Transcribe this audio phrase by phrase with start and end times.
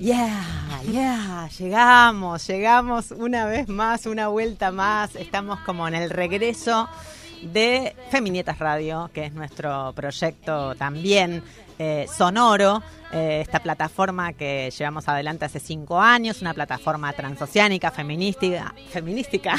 [0.00, 0.56] Yeah.
[0.92, 5.16] Yeah, llegamos, llegamos una vez más, una vuelta más.
[5.16, 6.88] Estamos como en el regreso
[7.42, 11.42] de Feminietas Radio, que es nuestro proyecto también
[11.78, 12.82] eh, sonoro.
[13.12, 19.54] Eh, esta plataforma que llevamos adelante hace cinco años, una plataforma transoceánica, feminística, feminística,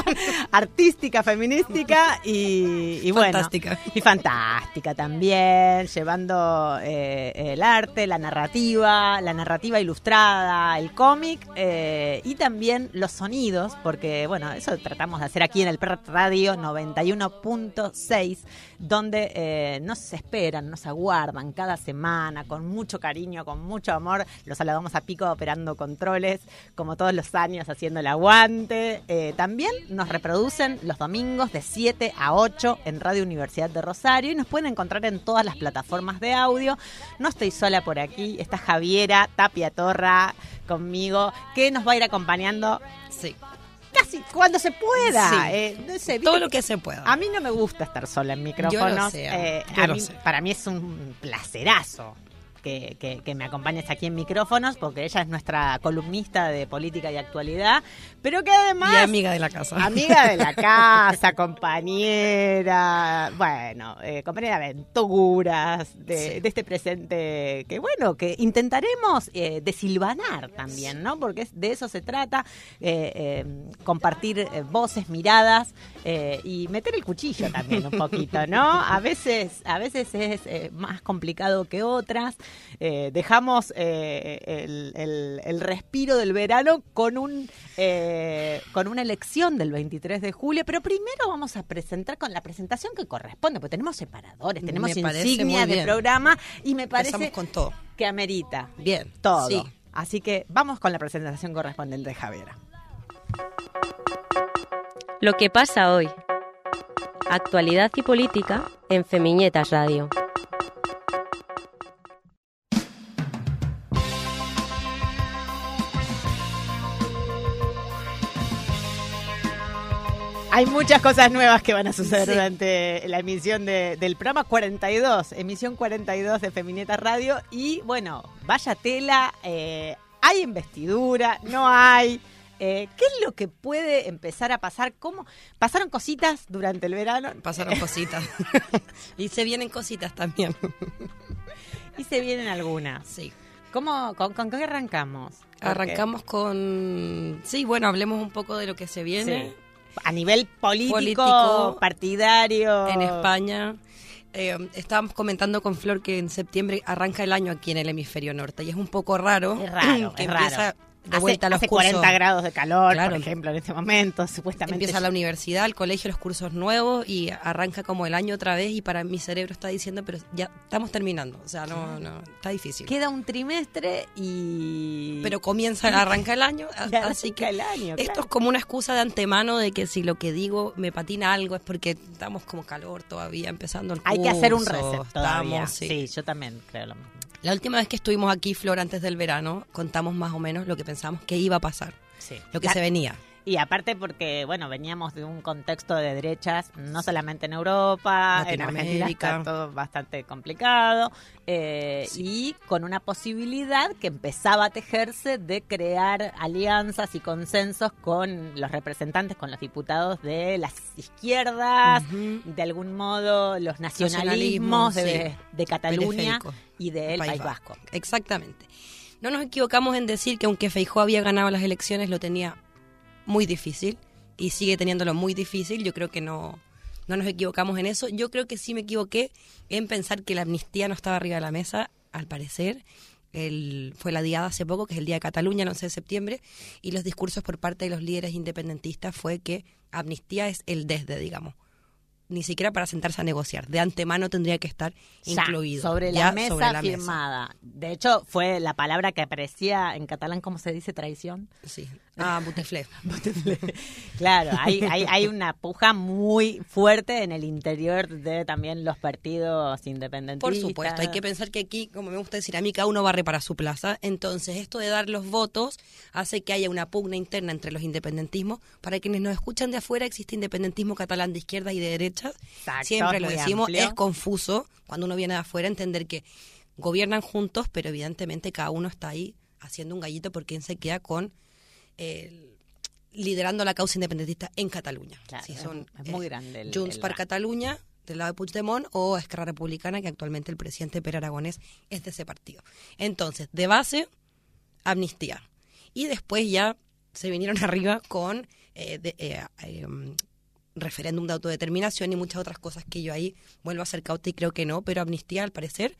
[0.50, 3.78] artística, feminística y, y bueno, Fantástica.
[3.94, 12.22] y fantástica también, llevando eh, el arte, la narrativa, la narrativa ilustrada, el cómic eh,
[12.24, 16.54] y también los sonidos, porque bueno, eso tratamos de hacer aquí en el Perret Radio
[16.54, 18.38] 91.6,
[18.78, 24.24] donde nos esperan, nos aguardan cada semana con mucho cariño, con mucho amor.
[24.44, 26.40] Los saludamos a Pico operando controles,
[26.74, 29.02] como todos los años, haciendo el aguante.
[29.08, 34.30] Eh, también nos reproducen los domingos de 7 a 8 en Radio Universidad de Rosario
[34.32, 36.78] y nos pueden encontrar en todas las plataformas de audio.
[37.18, 40.34] No estoy sola por aquí, está Javiera Tapia Torra
[40.66, 43.34] conmigo, que nos va a ir acompañando Sí.
[43.92, 45.30] casi cuando se pueda.
[45.30, 45.36] Sí.
[45.50, 47.02] Eh, no sé, Todo lo que se pueda.
[47.06, 49.12] a mí no me gusta estar sola en micrófonos.
[49.12, 50.12] sé, eh, yo a lo mí- sé.
[50.24, 52.14] Para mí es un placerazo
[52.66, 57.12] que, que- que me acompañes aquí en micrófonos, porque ella es nuestra columnista de política
[57.12, 57.80] y actualidad,
[58.22, 58.92] pero que además...
[58.92, 59.76] y amiga de la casa.
[59.76, 66.40] Amiga de la casa, compañera, bueno, eh, compañera de aventuras, de, Sí.
[66.40, 71.18] de este presente que, bueno, que intentaremos eh, desilvanar también, ¿no?
[71.20, 72.44] Porque de eso se trata,
[72.80, 73.44] eh, eh,
[73.84, 75.72] compartir voces, miradas
[76.08, 78.62] eh, y meter el cuchillo también un poquito, ¿no?
[78.80, 82.36] A veces, a veces es eh, más complicado que otras.
[82.78, 87.50] Eh, dejamos el, el- el respiro del verano con un
[88.72, 92.92] con una elección del 23 de julio, pero primero vamos a presentar con la presentación
[92.96, 97.46] que corresponde, porque tenemos separadores, tenemos Me insignias de programa y me parece Empezamos con
[97.48, 97.72] todo.
[97.96, 99.10] que amerita Bien.
[99.20, 99.48] todo.
[99.48, 99.62] Sí.
[99.92, 102.56] Así que vamos con la presentación correspondiente de Javiera.
[105.20, 106.08] Lo que pasa hoy.
[107.30, 110.08] Actualidad y política en Femiñetas Radio.
[120.52, 122.30] Hay muchas cosas nuevas que van a suceder Sí.
[122.32, 127.36] durante la emisión de- del programa 42, emisión 42 de Femineta Radio.
[127.50, 132.20] Y bueno, vaya tela, eh, hay investidura, no hay.
[132.58, 134.94] Eh, ¿Qué es lo que puede empezar a pasar?
[134.98, 135.26] ¿Cómo
[135.58, 137.32] pasaron cositas durante el verano?
[137.42, 138.24] Pasaron cositas.
[139.18, 140.56] y se vienen cositas también.
[141.98, 143.06] Y se vienen algunas.
[143.06, 143.32] Sí.
[143.72, 145.34] ¿Cómo, con, con qué arrancamos?
[145.60, 147.40] Arrancamos con.
[147.44, 151.76] Sí, bueno, hablemos un poco de lo que se viene sí, a nivel político, Político,
[151.80, 152.88] partidario.
[152.88, 153.76] en España.
[154.32, 158.34] Eh, estábamos comentando con Flor que en septiembre arranca el año aquí en el hemisferio
[158.34, 160.78] norte y es un poco raro, Es raro, que es empieza raro.
[161.06, 161.90] De Hace, vuelta a los hace cursos.
[161.92, 163.10] 40 grados de calor, Claro.
[163.10, 164.74] por ejemplo, en este momento, supuestamente.
[164.84, 168.70] Empieza la universidad, el colegio, los cursos nuevos y arranca como el año otra vez
[168.72, 172.50] y para mi cerebro está diciendo, pero ya estamos terminando, o sea, no, no, está
[172.50, 172.86] difícil.
[172.86, 175.20] Queda un trimestre y...
[175.22, 176.68] Pero comienza, arranca el año,
[177.04, 180.16] así que el año, esto es como una excusa de antemano de que si lo
[180.16, 184.28] que digo me patina algo es porque estamos como calor todavía, empezando el Hay que
[184.28, 185.64] hacer un curso, reset todavía.
[185.64, 185.88] estamos, sí.
[185.88, 186.06] sí.
[186.14, 187.10] yo también creo lo mismo.
[187.46, 190.76] La última vez que estuvimos aquí, Flor, antes del verano, contamos más o menos lo
[190.76, 192.34] que pensábamos que iba a pasar, Sí.
[192.52, 193.14] lo que La- se venía.
[193.46, 198.60] Y aparte porque, bueno, veníamos de un contexto de derechas, no solamente en Europa, en
[198.60, 201.12] Argentina está todo bastante complicado,
[201.46, 208.60] eh, y con una posibilidad que empezaba a tejerse de crear alianzas y consensos con
[208.60, 215.66] los representantes, con los diputados de las izquierdas, de algún modo los nacionalismos de, de
[215.66, 216.40] Cataluña
[216.80, 217.76] y del País, Vasco.
[217.92, 218.66] Exactamente.
[219.20, 222.56] No nos equivocamos en decir que aunque Feijó había ganado las elecciones, lo tenía
[223.26, 223.98] muy difícil
[224.36, 225.84] y sigue teniéndolo muy difícil.
[225.84, 226.58] Yo creo que no,
[227.06, 228.08] no nos equivocamos en eso.
[228.08, 229.30] Yo creo que sí me equivoqué
[229.68, 232.84] en pensar que la amnistía no estaba arriba de la mesa, al parecer.
[233.32, 235.90] El, fue la diada hace poco, que es el Día de Cataluña, el 11 de
[235.90, 236.40] septiembre,
[236.80, 241.18] y los discursos por parte de los líderes independentistas fue que amnistía es el desde,
[241.18, 241.54] digamos.
[242.28, 243.68] Ni siquiera para sentarse a negociar.
[243.68, 244.94] De antemano tendría que estar
[245.24, 245.82] Ya, incluido.
[245.82, 246.96] sobre la ya mesa sobre la mesa.
[246.96, 247.56] firmada.
[247.60, 250.92] De hecho, fue la palabra que aparecía en catalán, ¿cómo se dice?
[250.92, 251.48] Traición.
[251.64, 251.88] Sí.
[252.18, 252.86] Ah, butiflé.
[254.16, 259.86] Claro, hay, hay, hay una puja muy fuerte en el interior de también los partidos
[259.86, 260.58] independentistas.
[260.58, 263.02] Por supuesto, hay que pensar que aquí, como me gusta decir a mí, cada uno
[263.02, 263.98] barre para su plaza.
[264.00, 265.78] Entonces, esto de dar los votos
[266.12, 268.60] hace que haya una pugna interna entre los independentismos.
[268.80, 272.32] Para quienes nos escuchan de afuera, existe independentismo catalán de izquierda y de derecha.
[272.58, 273.68] Exacto, Siempre lo decimos.
[273.68, 273.82] amplio.
[273.84, 276.24] Es confuso cuando uno viene de afuera entender que
[276.78, 281.00] gobiernan juntos, pero evidentemente cada uno está ahí haciendo un gallito por quien se queda
[281.00, 281.32] con
[281.96, 282.54] el-
[283.12, 285.20] liderando la causa independentista en Cataluña.
[285.26, 287.14] Claro, son es muy grande el- Junts el per.
[287.14, 291.58] Cataluña del lado de Puigdemont o Esquerra Republicana, que actualmente el presidente Pere Aragonés
[291.90, 292.62] es de ese partido.
[292.98, 294.08] Entonces, de base,
[294.84, 295.42] amnistía.
[295.94, 296.76] Y después ya
[297.12, 300.14] se vinieron arriba con eh, de- eh, eh, um,
[300.74, 304.34] referéndum de autodeterminación y muchas otras cosas que yo ahí vuelvo a ser cauta y
[304.34, 305.96] creo que no, pero amnistía al parecer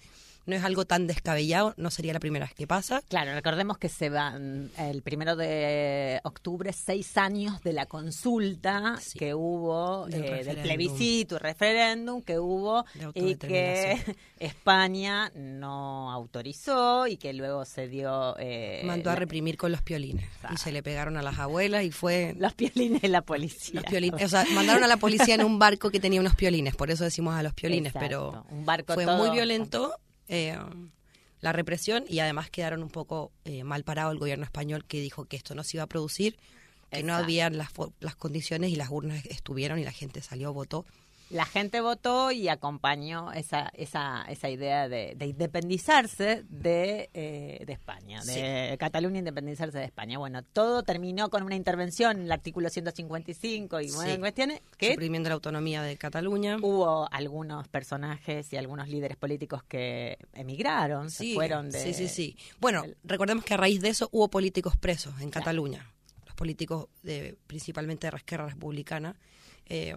[0.46, 3.02] no es algo tan descabellado, no sería la primera vez que pasa.
[3.08, 9.18] Claro, recordemos que se van el primero de octubre, seis años de la consulta Sí.
[9.18, 12.84] que hubo, Del eh, del plebiscito, referéndum que hubo
[13.14, 13.98] y que.
[14.38, 18.36] España no autorizó y que luego se dio...
[18.38, 21.90] eh, Mandó a reprimir con los piolines y se le pegaron a las abuelas y
[21.90, 23.80] fue los piolines de la policía.
[23.80, 26.76] Los piolines, o sea, mandaron a la policía en un barco que tenía unos piolines,
[26.76, 29.94] por eso decimos a los piolines, Exacto, pero un barco fue todo- muy violento
[30.28, 30.56] eh,
[31.40, 35.26] la represión y además quedaron un poco eh, mal parado el gobierno español que dijo
[35.26, 36.36] que esto no se iba a producir,
[36.90, 37.24] que no Exacto.
[37.24, 37.70] había las,
[38.00, 40.86] las condiciones y las urnas estuvieron y la gente salió, votó.
[41.28, 47.72] La gente votó y acompañó esa, esa, esa idea de, de independizarse de, eh, de
[47.72, 50.18] España, de Cataluña independizarse de España.
[50.18, 54.18] Bueno, todo terminó con una intervención en el artículo 155 y bueno, Sí.
[54.20, 56.58] cuestiones que Suprimiendo la autonomía de Cataluña.
[56.62, 61.80] hubo algunos personajes y algunos líderes políticos que emigraron, se fueron de...
[61.82, 62.36] sí, sí, sí.
[62.60, 65.90] Bueno, el- recordemos que a raíz de eso hubo políticos presos en Cataluña.
[66.24, 69.16] Los políticos de, principalmente de la izquierda republicana.
[69.68, 69.96] eh,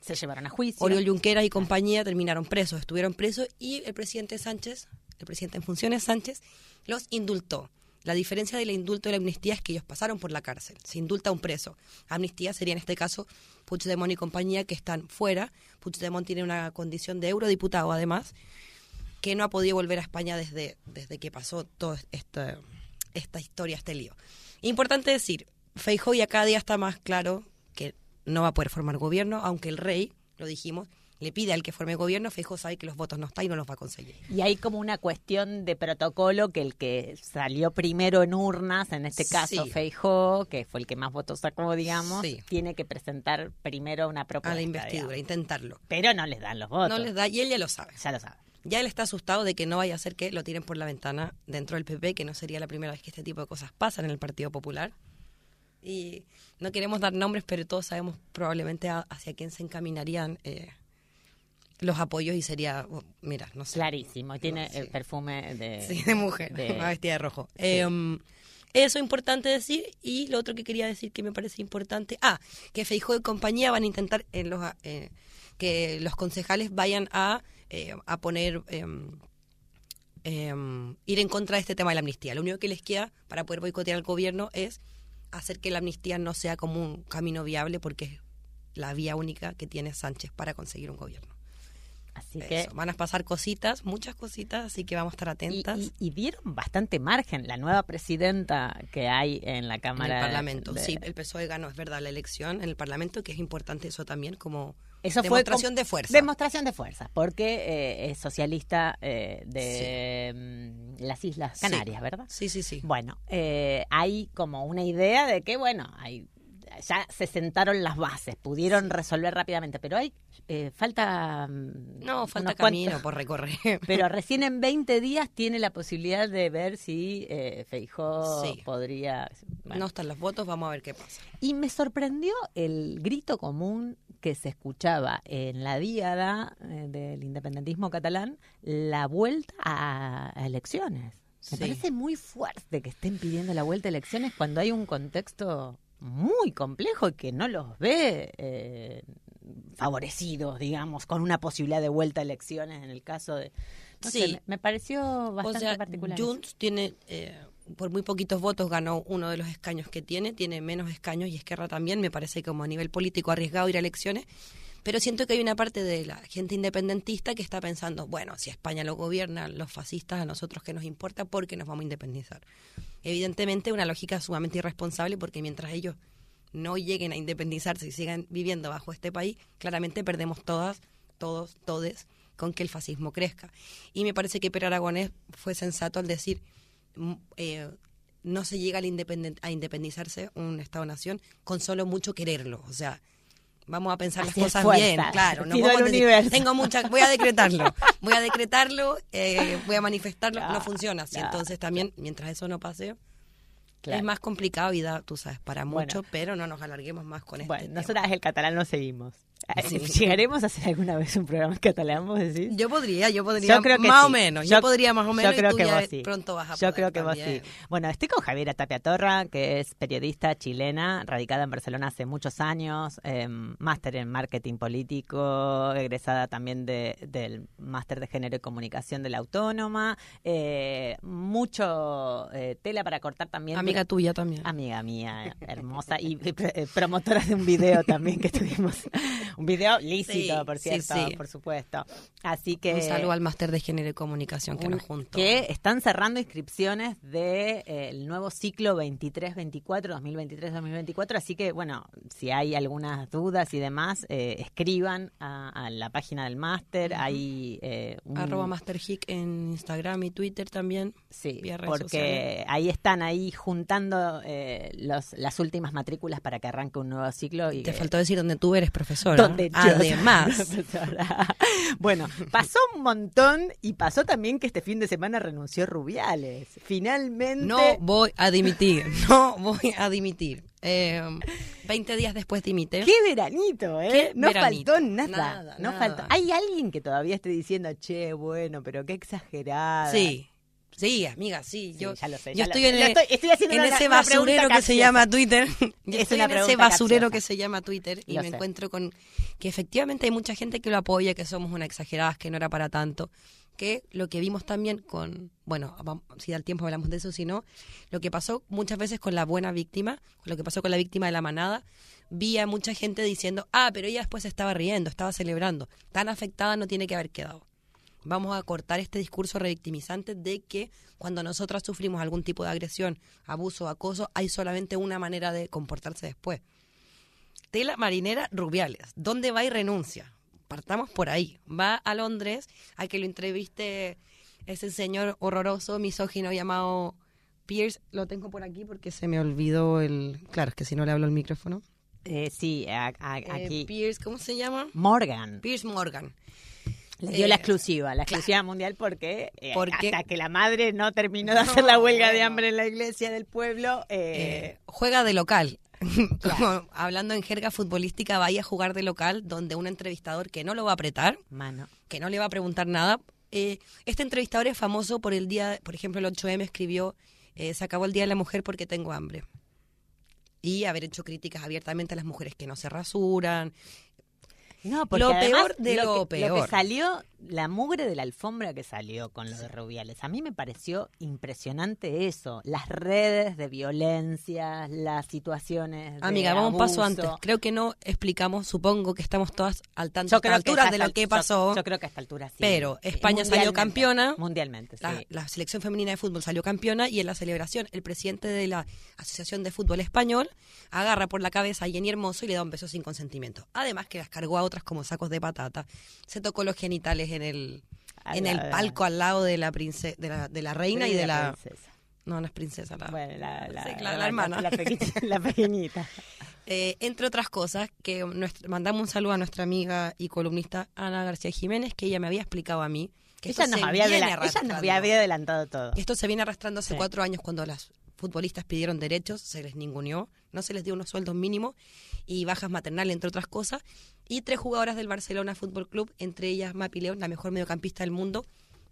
[0.00, 0.84] Se llevaron a juicio.
[0.84, 4.88] Oriol Junqueras y compañía terminaron presos, estuvieron presos y el presidente Sánchez,
[5.18, 6.42] el presidente en funciones Sánchez,
[6.86, 7.70] los indultó.
[8.04, 10.76] La diferencia del indulto y la amnistía es que ellos pasaron por la cárcel.
[10.84, 11.76] Se indulta a un preso.
[12.08, 13.26] Amnistía sería en este caso
[13.64, 15.52] Puigdemont y compañía que están fuera.
[15.80, 18.34] Puigdemont tiene una condición de eurodiputado además,
[19.20, 22.60] que no ha podido volver a España desde, desde que pasó toda esta,
[23.12, 24.14] esta historia, este lío.
[24.60, 27.42] Importante decir, Feijóo ya cada día está más claro
[28.26, 30.88] no va a poder formar gobierno, aunque el rey, lo dijimos,
[31.18, 33.56] le pide al que forme gobierno, Feijóo sabe que los votos no están y no
[33.56, 34.14] los va a conseguir.
[34.28, 39.06] Y hay como una cuestión de protocolo que el que salió primero en urnas, en
[39.06, 39.70] este caso Sí.
[39.70, 42.42] Feijó, que fue el que más votos sacó, digamos, Sí.
[42.50, 44.52] tiene que presentar primero una propuesta.
[44.52, 45.18] A la investidura, digamos.
[45.18, 45.80] intentarlo.
[45.88, 46.90] Pero no les dan los votos.
[46.90, 47.94] No les da, y él ya lo sabe.
[48.02, 48.36] Ya lo saben.
[48.64, 50.84] Ya él está asustado de que no vaya a ser que lo tiren por la
[50.84, 53.70] ventana dentro del PP, que no sería la primera vez que este tipo de cosas
[53.72, 54.92] pasan en el Partido Popular.
[55.88, 56.24] Y
[56.58, 60.68] no queremos dar nombres, pero todos sabemos probablemente a- hacia quién se encaminarían eh,
[61.78, 63.74] los apoyos y sería, oh, mira, no sé.
[63.74, 64.34] Clarísimo.
[64.34, 64.78] Y tiene Sí.
[64.78, 67.48] el perfume de, Sí, de mujer, de- va vestida de rojo.
[67.56, 67.86] Eh,
[68.72, 69.84] eso es importante decir.
[70.02, 72.40] Y lo otro que quería decir que me parece importante, ah,
[72.72, 75.10] que Feijóo y compañía van a intentar en los, eh,
[75.58, 79.12] que los concejales vayan a, eh, a poner, em,
[80.24, 82.34] em, ir en contra de este tema de la amnistía.
[82.34, 84.80] Lo único que les queda para poder boicotear al gobierno es
[85.38, 88.20] hacer que la amnistía no sea como un camino viable porque es
[88.74, 91.34] la vía única que tiene Sánchez para conseguir un gobierno.
[92.14, 95.78] Así que Eso, Van a pasar cositas, muchas cositas, así que vamos a estar atentas.
[95.78, 97.46] y- y dieron bastante margen.
[97.46, 101.46] La nueva presidenta que hay en la En Cámara el Parlamento, de- sí, el PSOE
[101.46, 104.76] ganó, es verdad, la elección en el Parlamento, que es importante eso también como
[105.06, 106.12] Eso demostración de fuerza.
[106.12, 112.02] Demostración de fuerza, porque eh, es socialista eh, de mm, las Islas Canarias, Sí.
[112.02, 112.24] ¿verdad?
[112.28, 112.80] Sí, sí, sí.
[112.84, 116.26] Bueno, eh, hay como una idea de que, bueno, hay,
[116.80, 120.12] ya se sentaron las bases, pudieron resolver rápidamente, pero hay
[120.48, 123.80] eh, falta mm, No, falta camino cuantos- por recorrer.
[123.86, 128.62] Pero recién en 20 días tiene la posibilidad de ver si eh, Feijó Sí.
[128.64, 129.28] podría...
[129.64, 129.80] bueno.
[129.80, 131.20] No están los votos, vamos a ver qué pasa.
[131.40, 137.90] Y me sorprendió el grito común que se escuchaba en la díada eh, del independentismo
[137.90, 141.14] catalán, la vuelta a, a elecciones.
[141.50, 141.56] Me Sí.
[141.58, 146.52] parece muy fuerte que estén pidiendo la vuelta a elecciones cuando hay un contexto muy
[146.52, 149.02] complejo y que no los ve eh,
[149.76, 153.52] favorecidos, digamos, con una posibilidad de vuelta a elecciones en el caso de...
[154.02, 154.32] no Sí.
[154.32, 156.20] me, me pareció bastante o sea, particular.
[156.20, 157.36] Junts tiene, eh,
[157.76, 161.36] por muy poquitos votos ganó uno de los escaños que tiene, tiene menos escaños y
[161.36, 164.26] Esquerra también, me parece como a nivel político arriesgado ir a elecciones,
[164.86, 168.50] pero siento que hay una parte de la gente independentista que está pensando, bueno, si
[168.50, 172.40] España lo gobierna, los fascistas, a nosotros qué nos importa, porque nos vamos a independizar.
[173.02, 175.96] Evidentemente una lógica sumamente irresponsable porque mientras ellos
[176.52, 180.80] no lleguen a independizarse y sigan viviendo bajo este país, claramente perdemos todas,
[181.18, 183.50] todos, todes, con que el fascismo crezca.
[183.92, 186.42] Y me parece que Pere Aragonés fue sensato al decir,
[186.94, 187.70] mm, eh,
[188.22, 192.62] no se llega al independen- a independizarse un Estado-nación con solo mucho quererlo.
[192.68, 193.02] O sea,
[193.66, 194.84] vamos a pensar las cosas fuerza.
[194.84, 195.46] bien, claro.
[195.46, 200.40] No podemos decir, tengo mucha, voy a decretarlo, voy a decretarlo, eh, voy a manifestarlo,
[200.52, 201.18] no funciona así.
[201.18, 202.96] Entonces también, mientras eso no pase,
[203.82, 203.98] Claro.
[203.98, 205.80] es más complicado y da, tú sabes, para Bueno.
[205.86, 207.80] mucho, pero no nos alarguemos más con este Bueno, tema.
[207.82, 209.14] nosotras el catalán no seguimos.
[209.68, 209.78] Sí.
[210.00, 212.48] ¿Llegaremos a hacer alguna vez un programa en catalán, vos decís?
[212.56, 214.06] Yo podría, yo podría, Yo creo que más sí.
[214.06, 216.00] o menos, yo, podría más o menos Yo creo y tú que ya sí.
[216.02, 217.42] pronto vas a Yo poder creo que vos también.
[217.44, 217.50] sí.
[217.68, 222.40] Bueno, estoy con Javiera Tapia Torra, que es periodista chilena, radicada en Barcelona hace muchos
[222.40, 229.02] años, eh, máster en marketing político, egresada también de, del máster de género y comunicación
[229.02, 229.96] de la Autónoma.
[230.24, 233.58] eh, mucho eh, tela para cortar también.
[233.58, 234.42] Amiga tuya también.
[234.44, 238.88] Amiga mía, hermosa y eh, promotora de un video también que tuvimos.
[239.36, 241.16] Un video lícito, Sí, por cierto, sí.
[241.16, 241.84] por supuesto.
[242.22, 242.74] Así que.
[242.74, 245.16] Un saludo al máster de género y comunicación que un- nos juntó.
[245.16, 251.16] que están cerrando inscripciones del de, eh, el nuevo ciclo 23-24, 2023-2024.
[251.16, 256.24] Así que, bueno, si hay algunas dudas y demás, eh, escriban a, a la página
[256.24, 256.94] del máster.
[256.94, 260.94] Hay eh, un- Arroba Masterhic en Instagram y Twitter también.
[261.10, 262.44] Sí, porque sociales.
[262.48, 267.52] ahí están ahí juntando eh, los, las últimas matrículas para que arranque un nuevo ciclo.
[267.52, 269.16] Y Te faltó decir donde tú eres profesora.
[269.26, 270.56] Soy Además,
[271.78, 276.48] bueno, pasó un montón y pasó también que este fin de semana renunció Rubiales.
[276.62, 277.44] Finalmente.
[277.46, 280.44] no voy a dimitir, no voy a dimitir.
[280.62, 281.02] Eh,
[281.68, 282.82] 20 días después dimite.
[282.84, 283.88] ¡Qué veranito, eh!
[283.90, 284.72] Qué no veranito.
[284.72, 285.08] faltó nada.
[285.08, 285.78] Nada, no nada.
[285.78, 286.04] faltó.
[286.08, 289.90] Hay alguien que todavía esté diciendo, che, bueno, pero qué exagerada.
[289.90, 290.30] Sí.
[290.76, 291.72] Sí, amiga, sí.
[291.72, 292.68] Sí, yo ya lo sé, yo ya lo estoy sé.
[292.68, 295.48] en, Lo el- estoy- estoy haciendo en una- ese una basurero que se llama Twitter.
[295.86, 297.10] Yo Es estoy en ese basurero capciosa.
[297.10, 298.34] que se llama Twitter y Lo me sé.
[298.36, 298.92] encuentro con
[299.38, 302.48] que efectivamente hay mucha gente que lo apoya, que somos una exageradas, que no era
[302.50, 303.10] para tanto.
[303.56, 305.74] Que lo que vimos también con, bueno,
[306.18, 307.42] si da el tiempo hablamos de eso, si no,
[307.90, 310.76] lo que pasó muchas veces con la buena víctima, con lo que pasó con la
[310.76, 311.64] víctima de la manada,
[312.10, 315.70] vi a mucha gente diciendo, ah, pero ella después estaba riendo, estaba celebrando.
[315.90, 317.45] Tan afectada no tiene que haber quedado.
[318.06, 322.98] Vamos a cortar este discurso revictimizante de que cuando nosotras sufrimos algún tipo de agresión,
[323.24, 326.40] abuso, acoso, hay solamente una manera de comportarse después.
[327.50, 330.12] Tela marinera Rubiales, ¿dónde va y renuncia?
[330.48, 331.38] Partamos por ahí.
[331.48, 333.98] Va a Londres a que lo entreviste
[334.46, 336.94] ese señor horroroso, misógino llamado
[337.46, 337.80] Pierce.
[337.90, 340.20] Lo tengo por aquí porque se me olvidó el...
[340.30, 341.62] Claro, es que si no le hablo el micrófono.
[342.04, 343.64] Eh, sí, a- a- Eh, aquí.
[343.64, 344.68] Pierce, ¿cómo se llama?
[344.74, 345.40] Morgan.
[345.40, 346.14] Pierce Morgan.
[347.00, 350.72] Le dio Eh, la exclusiva, la exclusiva mundial porque, eh, Porque- hasta que la madre
[350.72, 354.58] no terminó de hacer la huelga de hambre en la iglesia del pueblo, Eh, eh,
[354.66, 355.58] juega de local.
[356.22, 360.54] Como hablando en jerga futbolística, vaya a jugar de local donde un entrevistador que no
[360.54, 361.68] lo va a apretar, mano.
[361.88, 362.98] que no le va a preguntar nada.
[363.30, 366.94] eh, este entrevistador es famoso por el día, por ejemplo, el 8M escribió,
[367.34, 369.24] eh, se acabó el Día de la Mujer porque tengo hambre.
[370.40, 373.52] Y haber hecho críticas abiertamente a las mujeres que no se rasuran.
[374.66, 376.44] No, porque Lo además, peor de lo que, Lo peor.
[376.44, 380.22] que salió, la mugre de la alfombra que salió con lo de Rubiales, a mí
[380.22, 382.40] me pareció impresionante eso.
[382.44, 386.00] Las redes de violencia, las situaciones.
[386.00, 387.04] de Amiga, vamos un paso antes.
[387.20, 390.78] Creo que no explicamos, supongo que estamos todas al tanto Yo a creo ya de
[390.78, 391.54] lo que pasó.
[391.54, 392.36] Yo, creo que a esta altura sí.
[392.38, 394.14] Pero España salió campeona.
[394.18, 394.82] Mundialmente, sí.
[394.82, 398.46] La, la selección femenina de fútbol salió campeona y en la celebración el presidente de
[398.46, 400.30] la Asociación de Fútbol Español
[400.70, 403.46] agarra por la cabeza a Jenny Hermoso y le da un beso sin consentimiento.
[403.52, 405.66] Además que las cargó a otras como sacos de patata.
[406.06, 407.62] Se tocó los genitales en el,
[408.04, 410.88] Al en el la- palco al lado de la, prince, de la, de la reina
[410.88, 411.32] y de la...
[411.34, 411.70] princesa.
[412.06, 412.76] No, no es princesa.
[412.76, 414.40] La, Bueno, la, la, Sí, claro, la hermana.
[415.02, 415.86] La, pequeñita.
[416.46, 418.04] Eh, entre otras cosas, que
[418.46, 422.20] mandamos un saludo a nuestra amiga y columnista Ana García Jiménez, que ella me había
[422.20, 425.72] explicado a mí que Ella esto nos, se había viene ella nos había, adelantado todo.
[425.74, 426.76] Esto se viene arrastrando hace Sí.
[426.76, 430.88] cuatro años cuando las futbolistas pidieron derechos, se les ninguneó, no se les dio unos
[430.90, 431.56] sueldos mínimos
[432.06, 433.62] y bajas maternales, entre otras cosas.
[434.08, 437.90] Y tres jugadoras del Barcelona Fútbol Club, entre ellas Mapi León, la mejor mediocampista del
[437.90, 438.24] mundo,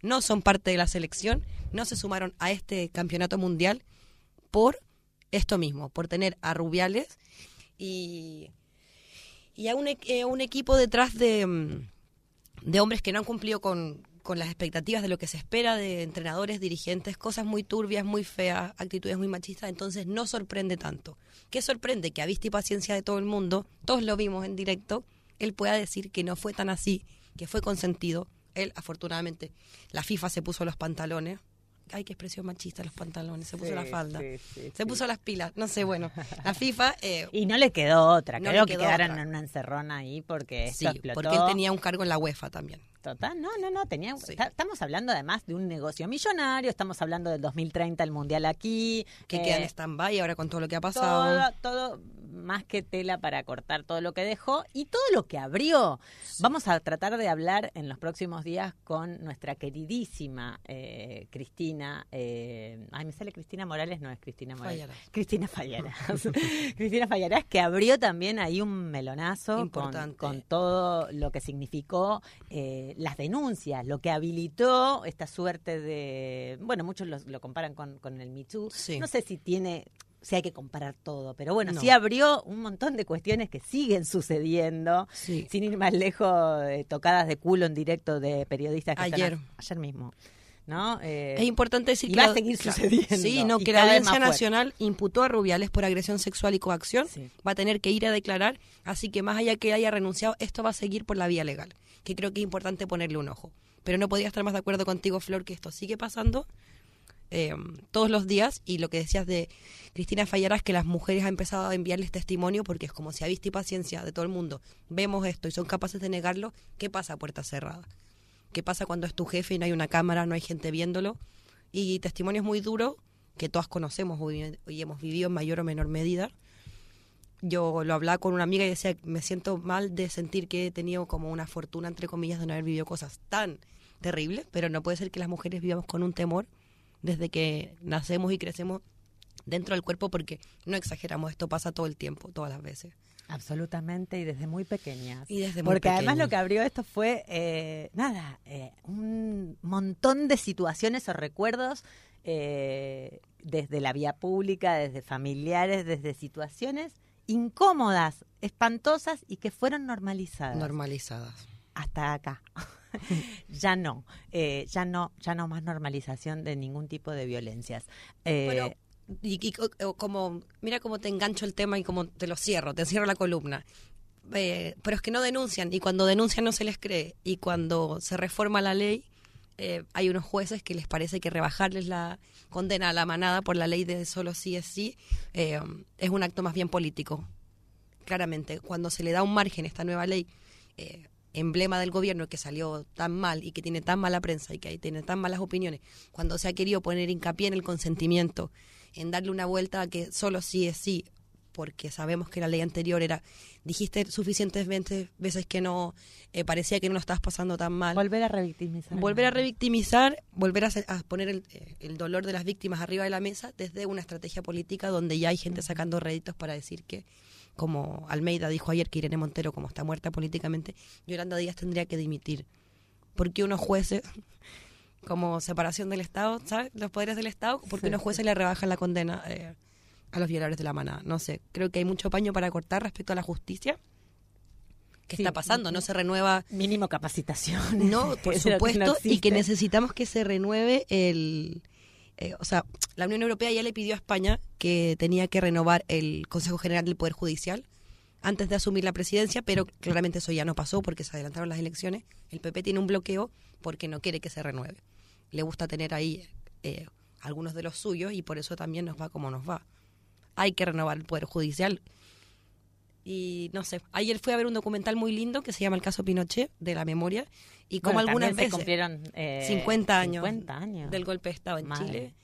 [0.03, 3.83] no son parte de la selección, no se sumaron a este campeonato mundial
[4.51, 4.79] por
[5.33, 7.19] esto mismo, por tener a Rubiales
[7.79, 8.51] y,
[9.55, 11.89] y a un, e- eh, un equipo detrás de, mm,
[12.63, 15.77] de hombres que no han cumplido con, con las expectativas de lo que se espera
[15.77, 21.17] de entrenadores, dirigentes, cosas muy turbias, muy feas, actitudes muy machistas, entonces no sorprende tanto.
[21.51, 22.11] ¿Qué sorprende?
[22.11, 25.05] Que a vista y paciencia de todo el mundo, todos lo vimos en directo,
[25.39, 27.05] él pueda decir que no fue tan así,
[27.37, 28.27] que fue consentido.
[28.55, 29.53] Él, afortunadamente,
[29.93, 31.39] la FIFA se puso los pantalones.
[31.93, 33.47] Ay, qué expresión machista, los pantalones.
[33.47, 34.21] Se puso Sí, la falda.
[34.21, 34.85] sí, sí, se sí.
[34.87, 35.53] puso las pilas.
[35.55, 36.11] No sé, bueno.
[36.45, 39.23] La FIFA eh, Y no le quedó otra, No creo le que quedaron otra.
[39.23, 41.21] en una encerrona ahí porque esto sí, explotó.
[41.21, 42.81] porque él tenía un cargo en la UEFA también.
[43.05, 44.33] Total, no, no, no, tenía, Sí.
[44.33, 49.07] está- estamos hablando además de un negocio millonario, estamos hablando del 2030, el Mundial aquí.
[49.29, 51.53] Que eh, queda en stand-by ahora con todo lo que ha pasado.
[51.61, 52.01] todo, todo
[52.33, 56.01] más que tela para cortar todo lo que dejó y todo lo que abrió.
[56.41, 62.07] Vamos a tratar de hablar en los próximos días con nuestra queridísima eh, Cristina.
[62.11, 64.81] eh, ay, me sale Cristina Morales, no es Cristina Morales.
[64.81, 65.09] Fallarás.
[65.13, 65.95] Cristina Fallarás.
[66.77, 69.71] Cristina Fallarás, que abrió también ahí un melonazo
[70.17, 72.21] con todo lo que significó
[72.97, 76.59] eh, las denuncias, lo que habilitó esta suerte de.
[76.61, 78.71] Bueno, muchos lo, lo comparan con, con el Me Too.
[78.71, 78.99] Sí.
[78.99, 79.85] No sé si tiene.
[80.23, 81.81] Si hay que comparar todo, pero bueno, No.
[81.83, 85.47] sí abrió un montón de cuestiones que siguen sucediendo, Sí.
[85.51, 89.35] sin ir más lejos, eh, tocadas de culo en directo de periodistas que están Ayer.
[89.35, 90.15] a- ayer mismo,
[90.67, 90.99] ¿no?
[91.03, 93.73] Eh, Es importante decir y que va a la- seguir sucediendo, Sí, no, y que
[93.73, 94.19] la Audiencia.
[94.19, 97.07] Nacional imputó a Rubiales por agresión sexual y coacción.
[97.09, 97.31] Sí.
[97.47, 100.63] Va a tener que ir a declarar, así que más allá que haya renunciado, esto
[100.63, 103.53] va a seguir por la vía legal, que creo que es importante ponerle un ojo.
[103.83, 106.47] Pero no podría estar más de acuerdo contigo, Flor, que esto sigue pasando
[107.31, 107.55] eh,
[107.91, 109.49] todos los días y lo que decías de
[109.93, 113.27] Cristina Fallarás, que las mujeres han empezado a enviarles testimonio porque es como si a
[113.27, 116.89] vista y paciencia de todo el mundo vemos esto y son capaces de negarlo, ¿qué
[116.91, 117.87] pasa a puerta cerrada?
[118.55, 121.19] ¿Qué pasa cuando es tu jefe y no hay una cámara, no hay gente viéndolo?
[121.73, 122.95] Y testimonios muy duros
[123.37, 126.31] que todas conocemos y hemos vivido en mayor o menor medida.
[127.43, 130.71] Yo lo hablaba con una amiga y decía, me siento mal de sentir que he
[130.71, 133.59] tenido como una fortuna, entre comillas, de no haber vivido cosas tan
[134.01, 136.47] terribles, pero no puede ser que las mujeres vivamos con un temor
[137.03, 138.83] desde que nacemos y crecemos
[139.47, 142.95] dentro del cuerpo porque no exageramos, esto pasa todo el tiempo, todas las veces.
[143.29, 145.31] Absolutamente, y desde muy pequeñas.
[145.31, 150.29] Y desde muy Porque además lo que abrió esto fue, eh, nada, eh, un montón
[150.29, 151.85] de situaciones o recuerdos
[152.25, 156.93] eh, desde la vía pública, desde familiares, desde situaciones
[157.27, 160.57] incómodas, espantosas y que fueron normalizadas.
[160.57, 161.49] Normalizadas.
[161.75, 162.43] hasta acá.
[163.49, 167.87] ya no, eh, ya no, ya no más normalización de ningún tipo de violencias.
[168.25, 168.75] Eh, Bueno,
[169.23, 169.53] y, y
[169.97, 173.15] como, mira cómo te engancho el tema y cómo te lo cierro, te cierro la
[173.15, 173.65] columna.
[174.33, 178.01] Eh, pero es que no denuncian y cuando denuncian no se les cree y cuando
[178.01, 179.05] se reforma la ley
[179.59, 183.55] eh, hay unos jueces que les parece que rebajarles la condena a la manada por
[183.55, 184.97] la ley de solo sí es sí
[185.35, 185.61] eh,
[185.99, 187.23] es un acto más bien político
[188.07, 190.27] claramente cuando se le da un margen a esta nueva ley
[191.35, 194.79] emblema del gobierno que salió tan mal y que tiene tan mala prensa y que
[194.79, 195.81] tiene tan malas opiniones,
[196.13, 198.51] cuando se ha querido poner hincapié en el consentimiento,
[198.95, 201.05] en darle una vuelta a que solo sí es sí,
[201.55, 203.23] porque sabemos que la ley anterior era,
[203.65, 205.95] dijiste suficientes veces, veces que no,
[206.33, 207.95] eh, parecía que no lo estabas pasando tan mal.
[207.95, 208.99] volver a revictimizar.
[208.99, 213.05] Volver a revictimizar, volver a, a poner el, eh, el dolor de las víctimas arriba
[213.05, 216.83] de la mesa desde una estrategia política donde ya hay gente sacando réditos para decir
[216.83, 217.05] que,
[217.55, 220.75] como Almeida dijo ayer que Irene Montero, como está muerta políticamente,
[221.07, 222.47] Yolanda Díaz tendría que dimitir.
[223.15, 224.03] Porque unos jueces,
[225.05, 226.71] como separación del Estado, ¿sabes?
[226.75, 229.55] Los poderes del Estado, porque Sí, unos jueces le rebajan la condena eh,
[230.13, 231.03] a los violadores de la manada.
[231.05, 233.79] No sé, creo que hay mucho paño para cortar respecto a la justicia.
[235.07, 235.71] ¿Qué Sí, está pasando?
[235.71, 237.91] No se renueva Mínimo capacitación.
[237.91, 241.63] no, por no supuesto, y que necesitamos que se renueve el...
[242.17, 242.65] eh, o sea,
[242.97, 246.85] la Unión Europea ya le pidió a España que tenía que renovar el Consejo General
[246.85, 247.67] del Poder Judicial
[248.23, 251.59] antes de asumir la presidencia, pero claramente eso ya no pasó porque se adelantaron las
[251.59, 252.05] elecciones.
[252.31, 254.77] El PP tiene un bloqueo porque no quiere que se renueve.
[255.35, 256.27] Le gusta tener ahí
[256.63, 256.87] eh,
[257.21, 259.67] algunos de los suyos y por eso también nos va como nos va.
[260.37, 261.81] Hay que renovar el Poder Judicial.
[263.05, 265.83] Y no sé, ayer fui a ver un documental muy lindo que se llama El
[265.83, 267.27] caso Pinochet, de la memoria,
[267.69, 271.29] y como Bueno, algunas también se veces, cumplieron eh, 50 años, 50 años del golpe
[271.29, 271.87] de Estado en Madre.
[271.87, 272.15] Chile,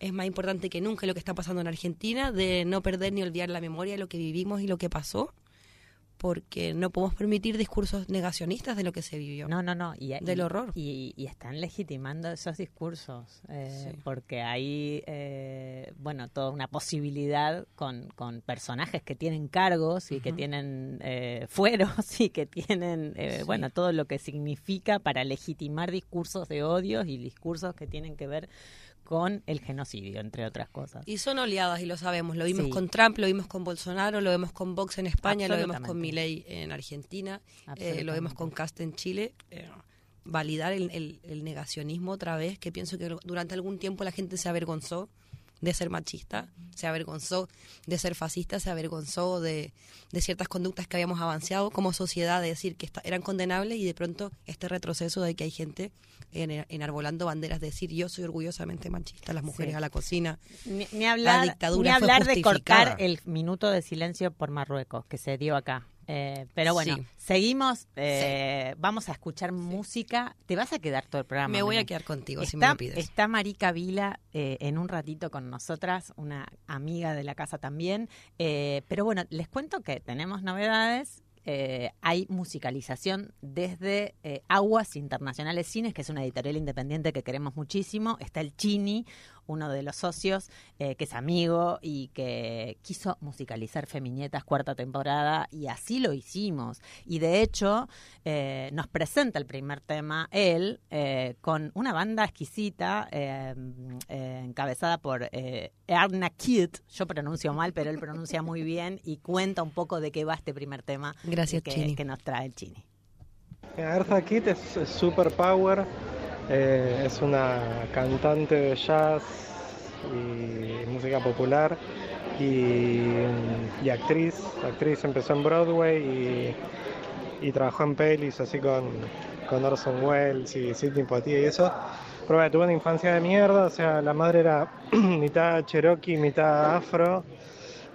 [0.00, 3.22] es más importante que nunca lo que está pasando en Argentina, de no perder ni
[3.22, 5.32] olvidar la memoria de lo que vivimos y lo que pasó,
[6.20, 9.48] porque no podemos permitir discursos negacionistas de lo que se vivió.
[9.48, 9.94] No, no, no.
[9.98, 10.70] Y, Del y- horror.
[10.74, 13.98] Y, y están legitimando esos discursos, eh, Sí.
[14.04, 20.34] porque hay, eh, bueno, toda una posibilidad con, con personajes que tienen cargos y que
[20.34, 21.88] tienen eh, fueros
[22.20, 23.44] y que tienen, eh, Sí.
[23.44, 28.26] bueno, todo lo que significa para legitimar discursos de odios y discursos que tienen que
[28.26, 28.50] ver
[29.10, 31.02] con el genocidio, entre otras cosas.
[31.04, 32.36] Y son oleadas y lo sabemos.
[32.36, 32.70] Lo vimos Sí.
[32.70, 36.00] con Trump, lo vimos con Bolsonaro, lo vemos con Vox en España, lo vemos con.
[36.00, 37.40] Milei en Argentina,
[37.74, 39.34] eh, lo vemos con Cast en Chile.
[39.50, 39.68] Eh,
[40.22, 44.36] validar el, el- el negacionismo otra vez, que pienso que durante algún tiempo la gente
[44.36, 45.08] se avergonzó
[45.60, 47.48] de ser machista, se avergonzó
[47.86, 49.72] de ser fascista, se avergonzó de,
[50.12, 53.84] de ciertas conductas que habíamos avanzado como sociedad, de decir que esta- eran condenables y
[53.84, 55.92] de pronto este retroceso de que hay gente
[56.32, 59.76] en- enarbolando banderas, de decir yo soy orgullosamente machista, las mujeres Sí.
[59.76, 60.38] a la cocina.
[60.64, 65.04] Ni, ni hablar, dictadura ni fue hablar de cortar el minuto de silencio por Marruecos
[65.06, 65.86] que se dio acá.
[66.12, 67.06] Eh, pero bueno, Sí.
[67.18, 67.86] seguimos.
[67.94, 70.34] eh, Vamos a escuchar música.
[70.46, 71.52] Te vas a quedar todo el programa.
[71.52, 72.98] Me voy a quedar contigo si me lo pides.
[72.98, 78.08] está Marica Vila eh, en un ratito con nosotras, una amiga de la casa también.
[78.38, 81.22] Eh, pero bueno, les cuento que tenemos novedades.
[81.46, 87.56] Eh, hay musicalización desde eh, Aguas Internacionales Cines, que es una editorial independiente que queremos
[87.56, 88.16] muchísimo.
[88.20, 89.06] Está el Chini,
[89.50, 95.48] uno de los socios, eh, que es amigo y que quiso musicalizar Feminietas cuarta temporada,
[95.50, 96.80] y así lo hicimos.
[97.04, 97.88] Y de hecho,
[98.24, 103.54] eh, nos presenta el primer tema él eh, con una banda exquisita eh,
[104.08, 106.78] eh, encabezada por eh, Erna Kitt.
[106.88, 110.34] Yo pronuncio mal, pero él pronuncia muy bien y cuenta un poco de qué va
[110.34, 111.94] este primer tema Gracias, que, Chini.
[111.96, 112.84] que nos trae el Chini.
[113.76, 115.84] Eartha Kitt es, es super power,
[116.50, 119.24] eh, es una cantante de jazz
[120.04, 121.78] y música popular
[122.38, 123.38] y,
[123.82, 124.58] y actriz.
[124.62, 125.98] Actriz empezó en Broadway
[127.40, 129.12] y, y trabajó en pelis así con,
[129.46, 131.74] con Orson Welles y Sidney Poitier y eso.
[132.26, 136.76] Pero bueno, tuvo una infancia de mierda, o sea, la madre era mitad cherokee, mitad
[136.76, 137.26] afro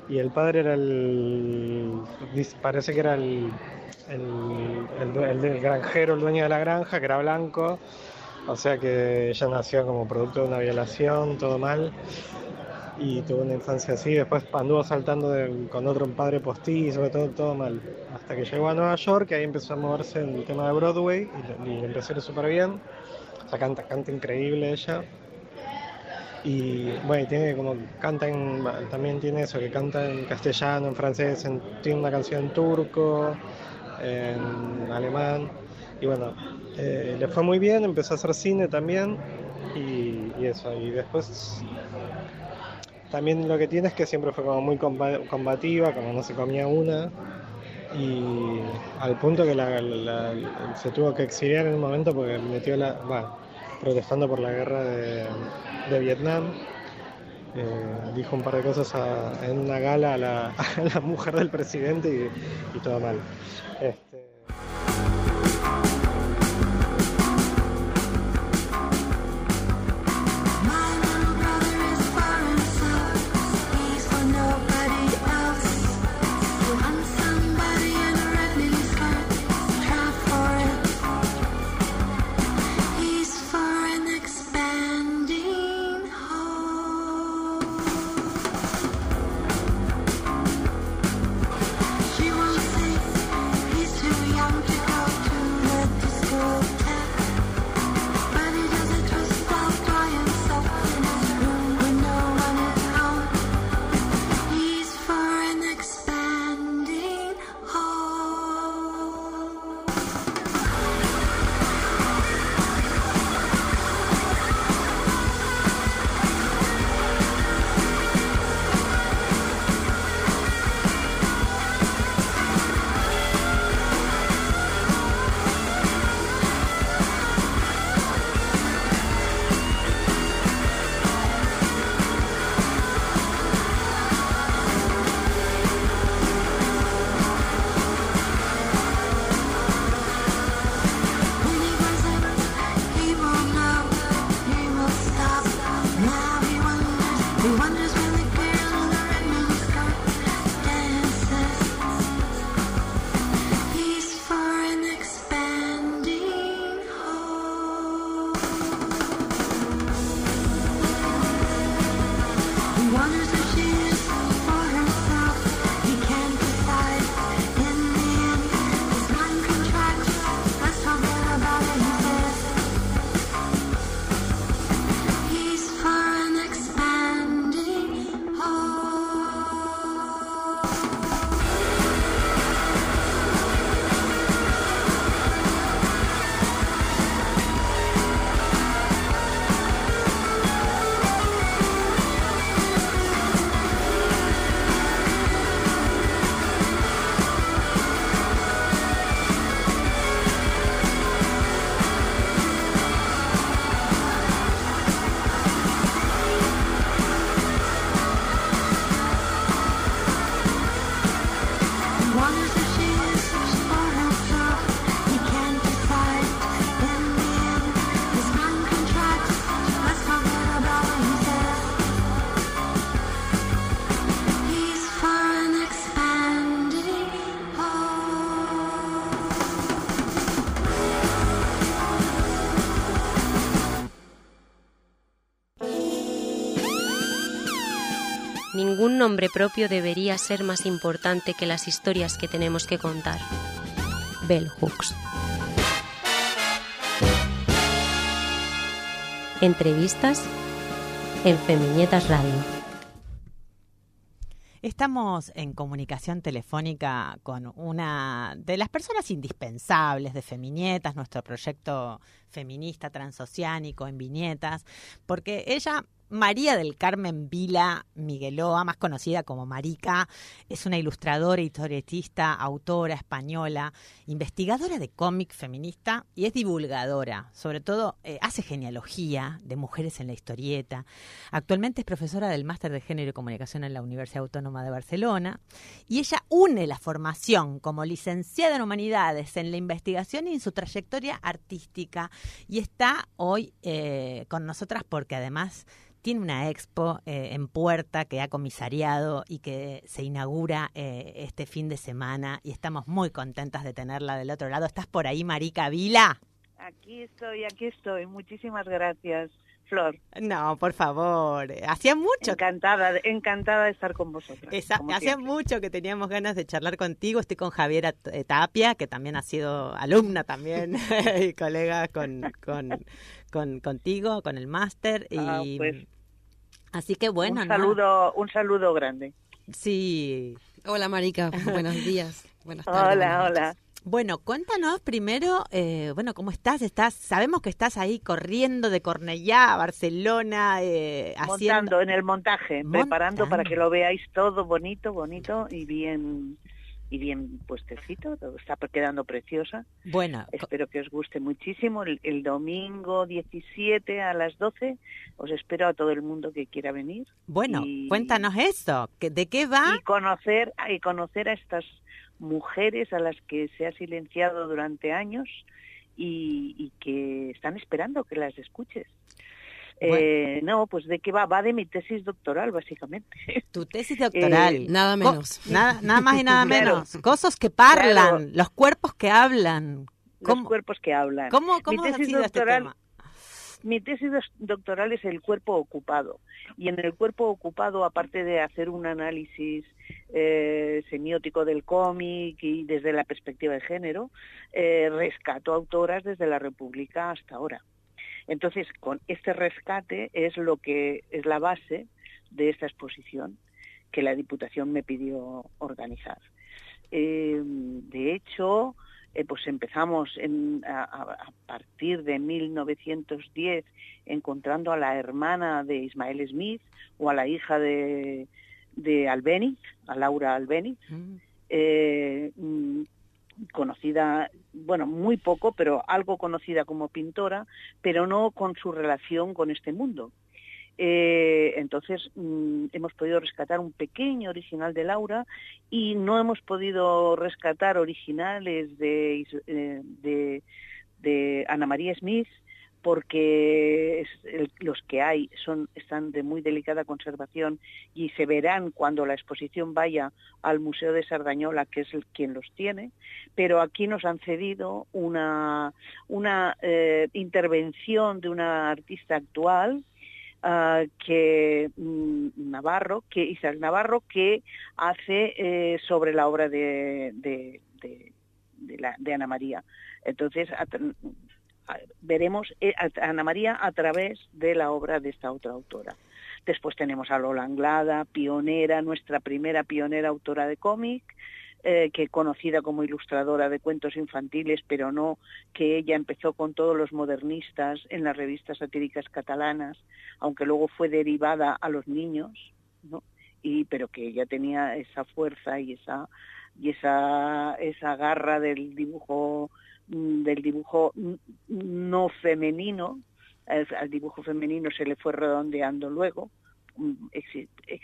[0.07, 2.09] y el padre era el.
[2.61, 3.59] parece que era el.
[4.07, 7.81] El, el el del granjero, el dueño de la granja, que era blanco,
[8.45, 11.95] o sea que ella nació como producto de una violación, todo mal,
[12.95, 14.13] y tuvo una infancia así.
[14.13, 17.83] Después anduvo saltando de- con otro padre postizo, todo, todo mal.
[18.07, 20.73] Hasta que llegó a Nueva York, y ahí empezó a moverse en el tema de
[20.73, 22.71] Broadway y, y empezó a ir súper bien.
[23.45, 25.07] O sea, canta, canta increíble ella.
[26.41, 31.43] Y bueno, tiene como canta en, también tiene eso, que canta en castellano, en francés,
[31.45, 33.41] en- tiene una canción en turco,
[33.97, 35.51] en alemán.
[35.99, 36.37] Y bueno,
[36.77, 39.17] eh, le fue muy bien, empezó a hacer cine también.
[39.73, 41.63] Y, eso, y después
[43.09, 46.35] también lo que tiene es que siempre fue como muy comba- combativa, como no se
[46.35, 47.11] comía una.
[47.91, 48.61] Y
[48.99, 50.33] al punto que la-
[50.75, 52.93] se tuvo que exiliar en un momento porque metió la.
[53.03, 53.25] va,
[53.79, 55.51] protestando por la guerra de,
[55.85, 56.55] de Vietnam.
[57.57, 58.93] Eh, dijo un par de cosas
[59.41, 62.33] en una gala a la, mujer del presidente
[62.73, 63.23] y, todo mal.
[63.79, 64.04] Este,
[239.05, 243.19] nombre propio debería ser más importante que las historias que tenemos que contar.
[244.27, 244.95] Bell Hooks.
[249.41, 250.25] Entrevistas
[251.23, 252.33] en Feminietas Radio.
[254.63, 262.89] Estamos en comunicación telefónica con una de las personas indispensables de Feminietas, nuestro proyecto feminista
[262.89, 264.65] transoceánico en viñetas,
[265.05, 270.07] porque ella María del Carmen Vila Migueloa, más conocida como Marica,
[270.49, 273.73] es una ilustradora, historietista, autora española,
[274.05, 277.29] investigadora de cómic feminista y es divulgadora.
[277.33, 280.85] Sobre todo eh, hace genealogía de mujeres en la historieta.
[281.31, 285.39] Actualmente es profesora del Máster de Género y Comunicación en la Universidad Autónoma de Barcelona
[285.87, 290.51] y ella une la formación como licenciada en Humanidades en la investigación y en su
[290.51, 292.11] trayectoria artística
[292.47, 295.65] y está hoy eh, con nosotras porque además
[296.05, 301.47] tiene una expo eh, en puerta que ha comisariado y que se inaugura eh, este
[301.47, 304.67] fin de semana y estamos muy contentas de tenerla del otro lado.
[304.67, 306.21] ¿Estás por ahí, Marica Vila?
[306.59, 308.05] Aquí estoy, aquí estoy.
[308.05, 309.31] Muchísimas gracias,
[309.67, 309.97] Flor.
[310.21, 311.51] No, por favor.
[311.67, 312.33] Hacía mucho.
[312.33, 314.53] Encantada, encantada de estar con vosotros.
[314.93, 317.19] Hacía mucho que teníamos ganas de charlar contigo.
[317.19, 320.75] Estoy con Javiera eh, Tapia, que también ha sido alumna también
[321.19, 322.85] y colega con, con,
[323.31, 325.07] con- contigo, con el máster.
[325.09, 325.87] Y, Ah, pues,
[326.75, 329.13] así que bueno, un saludo, un saludo grande.
[329.51, 330.37] Sí.
[330.65, 331.31] Hola, Marica.
[331.45, 332.25] Buenos días.
[332.43, 332.95] Buenas tardes.
[332.95, 333.55] Hola, buenas hola.
[333.87, 336.63] Bueno, cuéntanos primero, eh, bueno, ¿cómo estás?
[336.63, 341.53] Estás, sabemos que estás ahí corriendo de Cornellá a Barcelona, eh, haciendo...
[341.53, 346.39] Montando en el montaje, preparando para que lo veáis todo bonito, bonito y bien
[346.89, 348.15] y bien puestecito.
[348.17, 349.65] Todo está quedando preciosa.
[349.85, 351.83] Bueno, co- Espero que os guste muchísimo.
[351.83, 354.77] El, el domingo 17 a las 12
[355.17, 357.07] os espero a todo el mundo que quiera venir.
[357.27, 359.75] bueno, y- cuéntanos eso, ¿de qué va?
[359.79, 361.65] y conocer y conocer a estas
[362.19, 365.27] mujeres a las que se ha silenciado durante años
[365.97, 368.87] y, y que están esperando que las escuches.
[369.79, 369.95] Bueno.
[369.99, 373.17] Eh, no, pues de qué va, va de mi tesis doctoral básicamente.
[373.51, 374.55] Tu tesis doctoral.
[374.55, 375.41] Eh, Nada menos.
[375.51, 376.65] nada, nada más y nada Claro.
[376.75, 376.97] menos.
[377.01, 378.19] Cosas que parlan, Claro.
[378.33, 379.85] los cuerpos que hablan.
[380.21, 381.29] Los ¿Cómo, cuerpos que hablan.
[381.29, 382.73] cómo, cómo Mi ha tesis este doctoral-?
[383.63, 386.19] Mi tesis doctoral es el cuerpo ocupado.
[386.55, 389.65] Y en el cuerpo ocupado, aparte de hacer un análisis
[390.13, 394.11] eh, semiótico del cómic y desde la perspectiva de género,
[394.53, 397.63] eh, rescato autoras desde la República hasta ahora.
[398.27, 401.87] Entonces, con este rescate es lo que es la base
[402.31, 403.37] de esta exposición
[403.91, 406.17] que la Diputación me pidió organizar.
[406.91, 408.75] Eh, de hecho,
[409.13, 413.63] eh, pues empezamos en- a, partir de 1910
[414.05, 416.61] encontrando a la hermana de Ismael Smith
[416.97, 418.27] o a la hija de,
[418.75, 419.07] de
[419.87, 421.15] a Laura Albéniz, Mm,
[421.49, 422.81] eh, mm,
[423.51, 427.47] conocida, bueno, muy poco, pero algo conocida como pintora,
[427.81, 430.11] pero no con su relación con este mundo.
[430.77, 435.25] Eh, entonces mm, hemos podido rescatar un pequeño original de Laura
[435.69, 440.41] y no hemos podido rescatar originales de, eh,
[440.99, 442.27] de Ana María Smith
[442.85, 444.05] porque
[444.59, 447.57] los que hay son están de muy delicada conservación
[447.95, 450.11] y se verán cuando la exposición vaya
[450.43, 452.91] al Museo de Sardañola, que es quien los tiene,
[453.33, 455.73] pero aquí nos han cedido una,
[456.09, 459.83] una eh, intervención de una artista actual
[460.43, 464.43] mm, Navarro, que Isaac Navarro, que
[464.77, 467.61] hace eh, sobre la obra de, de,
[469.11, 469.63] Ana María.
[470.03, 470.49] Entonces
[472.01, 475.95] veremos eh, a Ana María a través de la obra de esta otra autora.
[476.45, 481.03] Después tenemos a Lola Anglada, pionera, nuestra primera pionera autora de cómic,
[481.63, 485.17] eh, que conocida como ilustradora de cuentos infantiles, pero no
[485.53, 489.75] que ella empezó con todos los modernistas en las revistas satíricas catalanas,
[490.19, 493.01] aunque luego fue derivada a los niños, ¿no?
[493.45, 496.09] y pero que ella tenía esa fuerza y esa
[496.59, 499.51] y esa esa garra del dibujo
[499.87, 500.91] del dibujo
[501.47, 502.99] no femenino
[503.47, 506.31] al dibujo femenino se le fue redondeando luego
[506.77, 507.07] mm,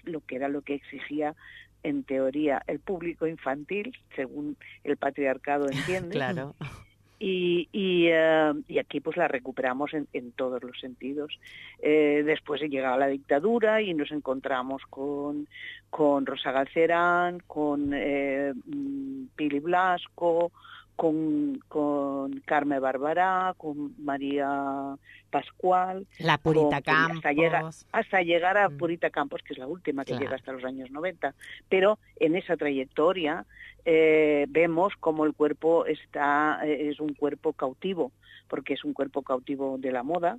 [0.06, 1.36] lo que era lo que exigía
[1.84, 6.56] en teoría el público infantil según el patriarcado entiende Claro.
[7.24, 11.40] y, y, eh, y aquí pues la recuperamos en, en todos los sentidos.
[11.80, 15.48] Eh, después llegaba la dictadura y nos encontramos con,
[15.92, 20.52] con Rosa Galcerán, con eh, mm, Pili Blasco,
[20.96, 24.98] con, con Carmen Barbará, con María
[25.32, 27.18] Pascual, La Purita Campos.
[27.18, 28.78] hasta llegar, hasta llegar a Mm.
[28.78, 30.24] Purita Campos, que es la última que Claro.
[30.26, 31.34] llega hasta los años 90.
[31.70, 33.46] Pero en esa trayectoria
[33.86, 38.12] eh, vemos como el cuerpo está eh, es un cuerpo cautivo,
[38.48, 40.38] porque es un cuerpo cautivo de la moda,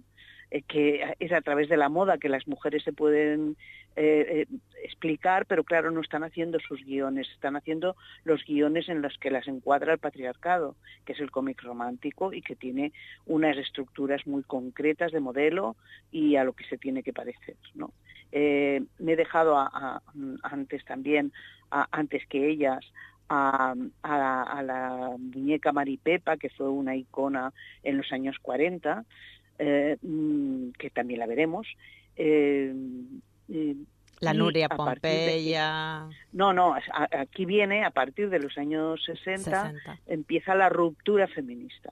[0.53, 3.57] eh, que es a través de la moda que las mujeres se pueden
[3.97, 4.47] eh,
[4.85, 9.31] explicar, pero claro, no están haciendo sus guiones, están haciendo los guiones en los que
[9.31, 12.93] las encuadra el patriarcado, que es el cómic romántico y que tiene
[13.27, 15.77] unas estructuras muy concretas de modelo
[16.11, 17.93] y a lo que se tiene que parecer, ¿no?
[18.33, 20.03] Eh, me he dejado a- a-
[20.43, 21.33] antes también,
[21.71, 22.81] a- antes que ellas,
[23.29, 29.05] a, a- a la muñeca Maripepa, que fue una icona en los años 40,
[29.59, 31.67] eh, mm, que también la veremos.
[32.17, 32.75] eh,
[34.21, 36.07] La Nuria de- Pompeya.
[36.33, 36.75] no, no,
[37.19, 39.99] aquí viene, a partir de los años 60, 60.
[40.07, 41.91] empieza la ruptura feminista.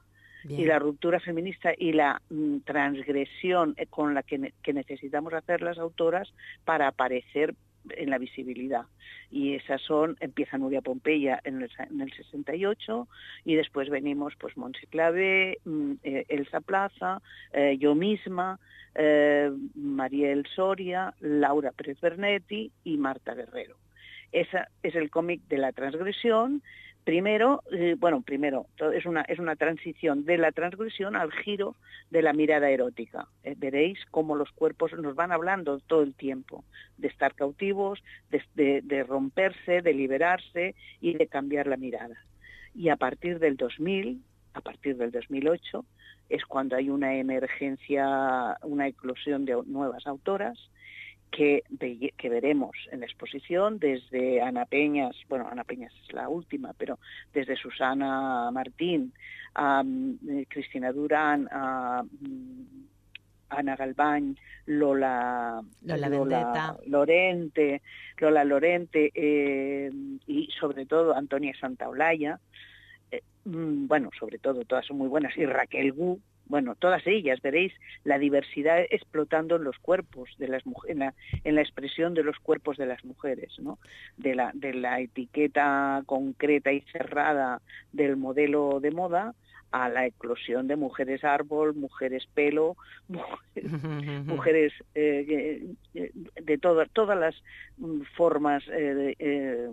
[0.49, 5.61] Y la ruptura feminista y la mm, transgresión eh, con la que, que necesitamos hacer
[5.61, 6.33] las autoras
[6.65, 7.55] para aparecer
[7.91, 8.85] en la visibilidad.
[9.31, 13.09] Y esas son, empieza Nuria Pompeya en el, en el 68
[13.45, 17.23] y después venimos pues Montse Clavé, mm, eh, Elsa Plaza,
[17.53, 18.59] eh, yo misma,
[18.95, 23.77] eh, Mariel Soria, Laura Pérez Bernetti y Marta Guerrero.
[24.33, 26.63] Esa es el cómic de la transgresión.
[27.05, 31.75] Primero, eh, bueno, primero, es una, es una transición de la transgresión al giro
[32.11, 33.27] de la mirada erótica.
[33.43, 36.63] Eh, veréis cómo los cuerpos nos van hablando todo el tiempo
[36.99, 42.17] de estar cautivos, de, de- de romperse, de liberarse y de cambiar la mirada.
[42.75, 44.21] Y a partir del 2000,
[44.53, 45.85] a partir del 2008,
[46.29, 50.59] es cuando hay una emergencia, una eclosión de nuevas autoras
[51.31, 56.29] que, ve- que veremos en la exposición desde Ana Peñas, bueno, Ana Peñas es la
[56.29, 56.99] última, pero
[57.33, 59.13] desde Susana Martín,
[59.55, 59.83] a
[60.29, 62.85] eh, Cristina Durán, a mm,
[63.51, 66.77] Ana Galván, Lola, Lola Vendetta.
[66.87, 67.83] Lorente,
[68.19, 69.91] Lola Lorente eh,
[70.27, 72.39] y sobre todo Antonia Santaolalla,
[73.11, 77.41] eh, mm, bueno, sobre todo todas son muy buenas, y Raquel Gu, bueno, todas ellas,
[77.41, 82.13] veréis la diversidad explotando en los cuerpos de las mujeres, en la, en la expresión
[82.13, 83.79] de los cuerpos de las mujeres, ¿no?
[84.17, 89.35] De la, de la etiqueta concreta y cerrada del modelo de moda
[89.71, 92.77] a la eclosión de mujeres árbol, mujeres pelo,
[93.09, 96.11] mujeres mujeres eh, eh,
[96.43, 97.37] de todas todas las
[98.17, 99.71] formas eh, de, eh,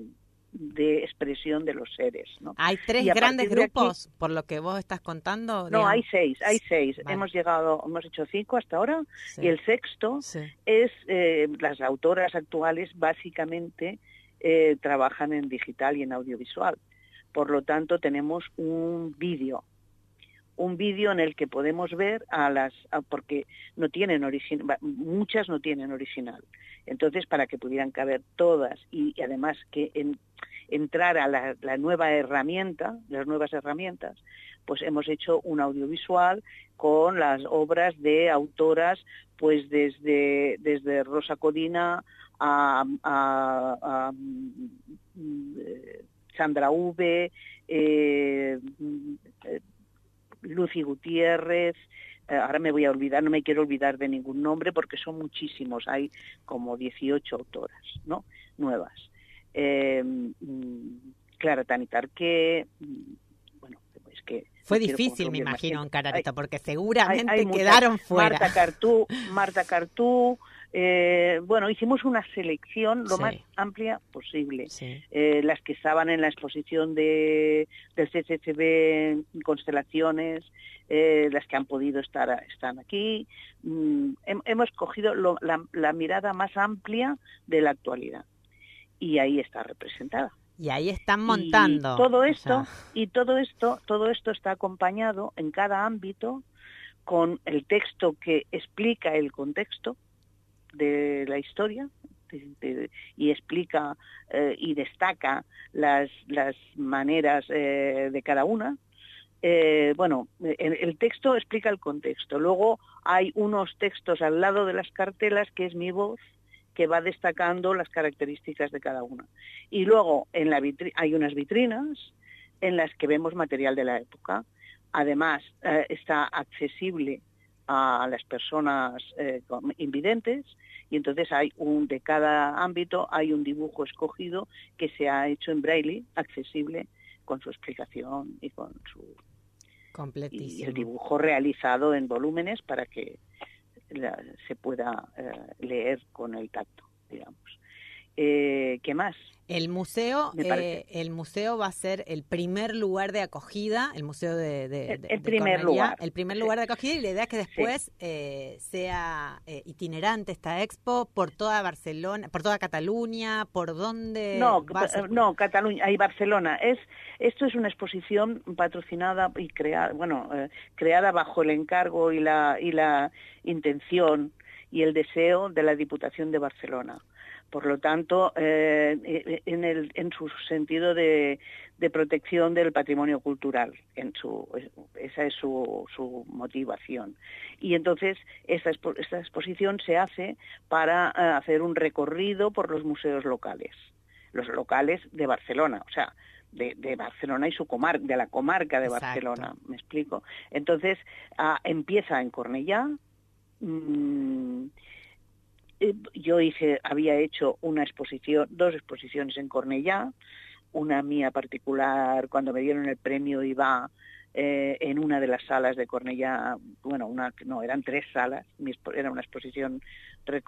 [0.53, 2.53] de expresión de los seres ¿no?
[2.57, 5.63] Hay tres grandes aquí- grupos, por lo que vos estás contando.
[5.63, 5.89] no digamos.
[5.89, 7.13] hay seis hay seis Vale.
[7.13, 9.03] hemos llegado hemos hecho cinco hasta ahora
[9.35, 10.39] Sí, y el sexto sí.
[10.65, 13.99] es eh, las autoras actuales básicamente
[14.39, 16.77] eh, trabajan en digital y en audiovisual
[17.33, 19.63] por lo tanto tenemos un vídeo
[20.57, 25.47] un vídeo en el que podemos ver a las a- porque no tienen original muchas
[25.49, 26.43] no tienen original.
[26.85, 30.17] Entonces para que pudieran caber todas y, además que en,
[30.69, 34.17] entrara la, la nueva herramienta las nuevas herramientas
[34.65, 36.43] pues hemos hecho un audiovisual
[36.75, 38.99] con las obras de autoras
[39.37, 42.03] pues desde desde Rosa Codina
[42.39, 46.01] a, a- a, mm, eh,
[46.35, 47.31] Sandra V
[50.41, 51.75] Lucy Gutiérrez,
[52.27, 55.17] eh, ahora me voy a olvidar, no me quiero olvidar de ningún nombre porque son
[55.17, 56.11] muchísimos, hay
[56.45, 58.25] como 18 autoras, ¿no?
[58.57, 58.93] Nuevas.
[59.53, 60.97] Eh, mm,
[61.37, 63.77] Clara Tani Tarqué, mm, bueno,
[64.11, 64.47] es que...
[64.63, 68.37] Fue difícil, me imagino, encarar esto, porque seguramente hay quedaron fuera.
[68.37, 70.37] Marta Cartú, Marta Cartú,
[70.79, 73.21] eh, bueno, hicimos una selección lo Sí.
[73.23, 74.69] más amplia posible.
[74.69, 75.01] Sí.
[75.09, 80.45] Eh, las que estaban en la exposición de, del CCCB Constelaciones,
[80.87, 83.27] eh, las que han podido estar están aquí.
[83.63, 87.17] Mm, hem- hemos cogido lo- la, la mirada más amplia
[87.47, 88.25] de la actualidad
[88.99, 90.31] y ahí está representada.
[90.59, 91.95] Y ahí están Y montando.
[91.97, 96.43] todo o esto sea, y todo esto todo esto está acompañado en cada ámbito
[97.03, 99.97] con el texto que explica el contexto
[100.73, 101.89] de la historia
[103.15, 103.95] y explica
[104.29, 108.77] eh, y destaca las las maneras eh, de cada una.
[109.41, 112.39] Eh, bueno el, texto explica el contexto.
[112.39, 116.19] Luego hay unos textos al lado de las cartelas que es mi voz
[116.73, 119.25] que va destacando las características de cada una.
[119.69, 120.61] Y luego en la
[120.95, 122.13] hay unas vitrinas
[122.61, 124.43] en las que vemos material de la época.
[124.91, 125.43] Además,
[125.89, 127.21] está accesible
[127.67, 129.41] a las personas eh,
[129.77, 130.45] invidentes
[130.89, 134.47] y entonces hay un de cada ámbito hay un dibujo escogido
[134.77, 136.87] que se ha hecho en braille accesible
[137.25, 139.15] con su explicación y con su
[140.31, 143.19] y el dibujo realizado en volúmenes para que
[143.89, 147.39] la- se pueda eh, leer con el tacto, digamos.
[148.15, 149.15] Eh, ¿Qué más?
[149.47, 154.35] El museo, eh, el museo va a ser el primer lugar de acogida, el museo
[154.35, 156.41] de, de- El- de- el de primer lugar, el primer sí.
[156.43, 161.09] lugar de acogida y la idea es que después eh, sea eh, itinerante esta expo
[161.13, 165.09] por toda Barcelona, por toda Cataluña, por dónde No, va a ser?
[165.09, 166.57] no, Cataluña, ahí Barcelona.
[166.57, 166.77] Es,
[167.19, 172.57] esto es una exposición patrocinada y creada, bueno, eh, creada bajo el encargo y la,
[172.59, 173.11] y la
[173.45, 174.33] intención
[174.71, 176.99] y el deseo de la Diputación de Barcelona.
[177.49, 181.39] Por lo tanto, eh, en, el, en su sentido de,
[181.77, 184.47] de protección del patrimonio cultural, en su,
[184.95, 187.15] esa es su, su motivación.
[187.59, 188.17] Y entonces
[188.47, 190.35] esta, expo- esta exposición se hace
[190.67, 193.71] para eh, hacer un recorrido por los museos locales,
[194.33, 196.13] los locales de Barcelona, o sea,
[196.51, 199.05] de, de Barcelona y su comarca, de la comarca de Exacto.
[199.05, 200.23] Barcelona, me explico.
[200.51, 200.97] Entonces
[201.37, 202.89] ah, empieza en Cornellá.
[203.61, 204.69] mm, eh,
[206.13, 210.11] yo hice, había hecho una exposición, dos exposiciones en Cornellá,
[210.73, 213.89] una mía particular cuando me dieron el premio iba
[214.33, 218.45] eh, en una de las salas de Cornellá, bueno, una, no, eran tres salas,
[218.95, 219.81] era una exposición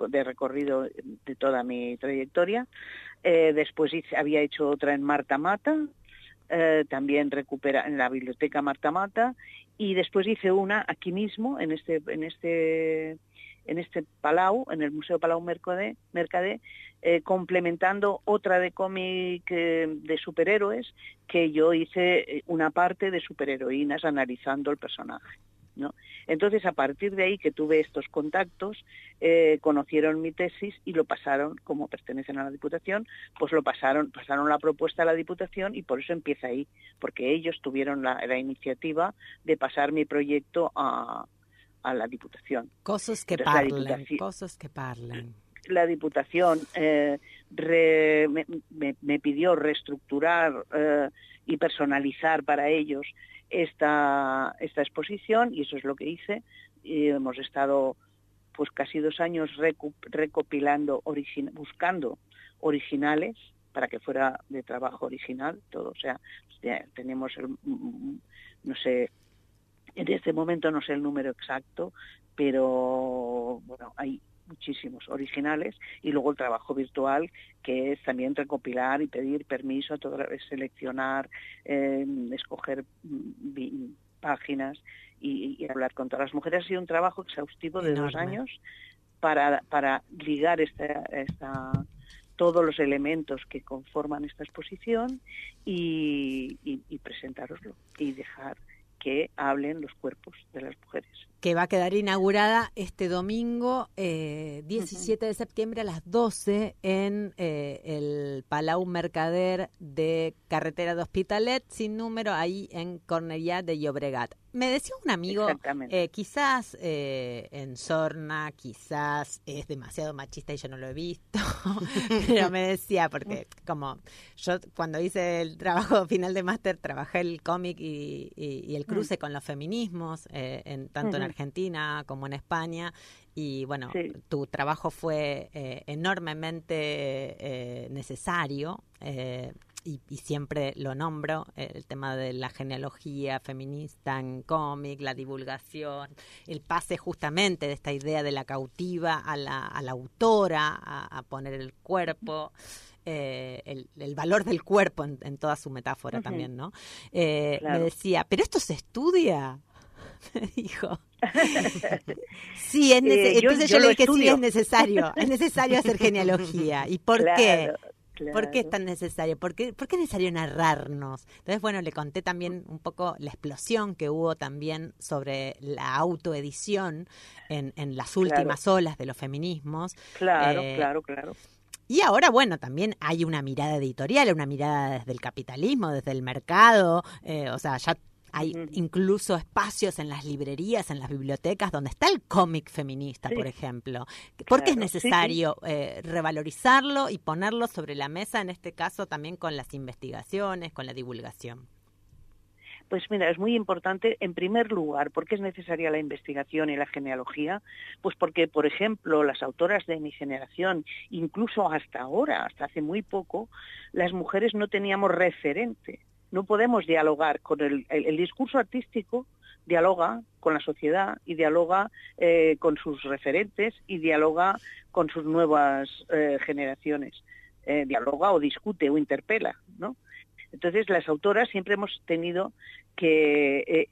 [0.10, 2.68] de recorrido de toda mi trayectoria.
[3.24, 5.76] Eh, después hice- había hecho otra en Marta Mata,
[6.50, 9.36] eh, también recupera en la biblioteca Marta Mata,
[9.78, 13.18] y después hice una aquí mismo, en este, en este,
[13.66, 16.60] en este Palau, en el Museo Palau Mercadé, Mercadé
[17.02, 20.94] eh, complementando otra de cómic eh, de superhéroes
[21.30, 25.40] que yo hice eh, una parte de superheroínas analizando el personaje.
[25.78, 25.96] ¿no?
[26.28, 28.84] Entonces, a partir de ahí que tuve estos contactos,
[29.62, 33.08] conocieron mi tesis y lo pasaron, como pertenecen a la Diputación,
[33.38, 36.68] pues lo pasaron, pasaron la propuesta a la Diputación y por eso empieza ahí,
[37.00, 39.14] porque ellos tuvieron la, la iniciativa
[39.46, 41.26] de pasar mi proyecto a,
[41.84, 42.70] a la Diputación.
[42.84, 45.34] Cosas que Entonces, la parlen, Diputación- cosas que parlen.
[45.68, 47.20] la Diputación eh,
[47.52, 51.10] re- me, me- me pidió reestructurar eh,
[51.46, 53.06] y personalizar para ellos
[53.50, 56.44] esta, esta exposición y eso es lo que hice.
[56.84, 57.96] Y hemos estado
[58.56, 59.50] pues casi dos años
[60.10, 61.02] recopilando,
[61.54, 62.18] buscando
[62.60, 63.38] originales
[63.74, 65.90] para que fuera de trabajo original todo.
[65.90, 66.20] O sea,
[66.94, 68.18] tenemos, el, mm,
[68.66, 69.10] no sé,
[69.96, 71.94] en este momento no sé el número exacto,
[72.36, 77.30] pero bueno, hay muchísimos originales y luego el trabajo virtual
[77.64, 79.96] que es también recopilar y pedir permiso
[80.50, 81.30] seleccionar
[81.66, 84.82] eh, escoger mm, páginas
[85.22, 86.64] y, y hablar con todas las mujeres.
[86.64, 88.50] Ha sido un trabajo exhaustivo de dos años
[89.20, 91.72] para para ligar esta, esta
[92.36, 95.20] todos los elementos que conforman esta exposición
[95.66, 98.56] y, y, y presentároslo y dejar
[99.00, 101.10] que hablen los cuerpos de las mujeres.
[101.40, 107.34] que va a quedar inaugurada este domingo eh, 17 de septiembre a las 12 en
[107.38, 114.36] eh, el Palau Mercader de Carretera de Hospitalet, sin número, ahí en Cornellá de Llobregat.
[114.52, 115.46] Me decía un amigo,
[115.92, 121.40] eh, quizás eh, en Sorna, quizás es demasiado machista y yo no lo he visto,
[122.28, 124.00] pero me decía, porque como
[124.38, 128.86] yo cuando hice el trabajo final de máster trabajé el cómic y, y- y el
[128.88, 131.24] cruce con los feminismos, eh, en, tanto en.
[131.24, 132.94] Argentina como en España.
[133.36, 134.12] Y bueno, Sí.
[134.28, 138.84] tu trabajo fue eh, enormemente eh, necesario.
[139.84, 146.10] Y, y siempre lo nombro, el tema de la genealogía feminista en cómic, la divulgación,
[146.48, 151.18] el pase justamente de esta idea de la cautiva a la, a la autora, a,
[151.18, 152.52] a poner el cuerpo,
[153.06, 156.72] eh, el, el valor del cuerpo en, en toda su metáfora también, ¿no?
[157.12, 157.80] Eh, Claro.
[157.80, 159.60] Me decía, pero esto se estudia.
[160.34, 161.00] Me dijo.
[162.70, 165.98] Sí, es Eh, yo- entonces yo yo, le dije, sí, es necesario, es necesario hacer
[165.98, 166.88] genealogía.
[166.88, 167.72] ¿Y por qué?
[168.20, 169.38] Claro, ¿Por qué es tan necesario?
[169.38, 171.26] ¿Por qué, por qué es necesario narrarnos?
[171.38, 177.08] Entonces, bueno, le conté también un poco la explosión que hubo también sobre la autoedición
[177.48, 179.96] en, en las últimas olas de los feminismos.
[180.12, 181.38] Claro, Eh, claro, claro.
[181.88, 186.22] Y ahora, bueno, también hay una mirada editorial, una mirada desde el capitalismo, desde el
[186.22, 187.98] mercado, eh, o sea, ya
[188.34, 193.36] hay incluso espacios en las librerías, en las bibliotecas, donde está el cómic feminista, Sí.
[193.36, 194.06] por ejemplo.
[194.48, 195.08] ¿Por qué es Claro, sí, sí.
[195.08, 200.72] necesario eh, revalorizarlo y ponerlo sobre la mesa, en este caso también con las investigaciones,
[200.72, 201.68] con la divulgación?
[202.90, 206.88] Pues mira, es muy importante, en primer lugar, porque es necesaria la investigación y la
[206.88, 207.62] genealogía,
[208.02, 213.04] pues porque, por ejemplo, las autoras de mi generación, incluso hasta ahora, hasta hace muy
[213.04, 213.48] poco,
[213.92, 216.00] las mujeres no teníamos referente
[216.32, 219.26] No podemos dialogar con el, el- discurso artístico,
[219.66, 224.60] dialoga con la sociedad y dialoga eh, con sus referentes y dialoga
[224.92, 227.24] con sus nuevas eh, generaciones.
[227.66, 229.96] Eh, dialoga o discute o interpela, ¿no?
[230.52, 232.54] Entonces, las autoras siempre hemos tenido
[232.96, 233.92] que,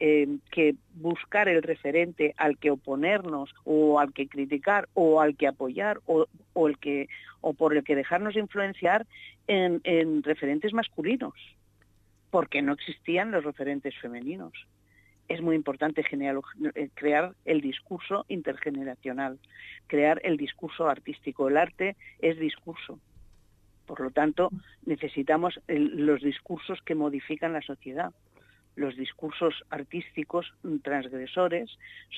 [0.95, 6.27] buscar el referente al que oponernos o al que criticar o al que apoyar o,
[6.67, 7.07] el que
[7.41, 9.05] o por el que dejarnos influenciar
[9.47, 11.33] en, en referentes masculinos,
[12.29, 14.53] porque no existían los referentes femeninos.
[15.27, 19.39] Es muy importante eh, crear el discurso intergeneracional,
[19.87, 21.47] crear el discurso artístico.
[21.47, 22.99] El arte es discurso.
[23.85, 24.49] Por lo tanto,
[24.85, 28.13] necesitamos el- los discursos que modifican la sociedad.
[28.77, 30.45] Los discursos artísticos
[30.83, 31.67] transgresores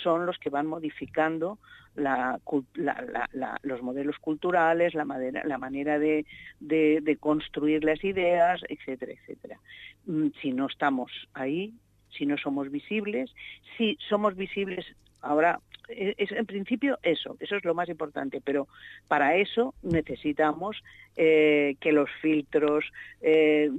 [0.03, 1.57] son los que van modificando
[1.95, 2.39] la
[2.75, 6.25] la- la- los modelos culturales, la, madera- manera de,
[6.59, 9.57] de- de construir las ideas, etcétera, etcétera.
[10.05, 11.73] Mm, Si no estamos ahí,
[12.15, 13.33] si no somos visibles,
[13.77, 14.85] si somos visibles
[15.21, 18.67] ahora, e- es, en principio eso, eso es lo más importante, pero
[19.07, 20.83] para eso necesitamos
[21.15, 22.85] eh, que los filtros
[23.21, 23.69] eh,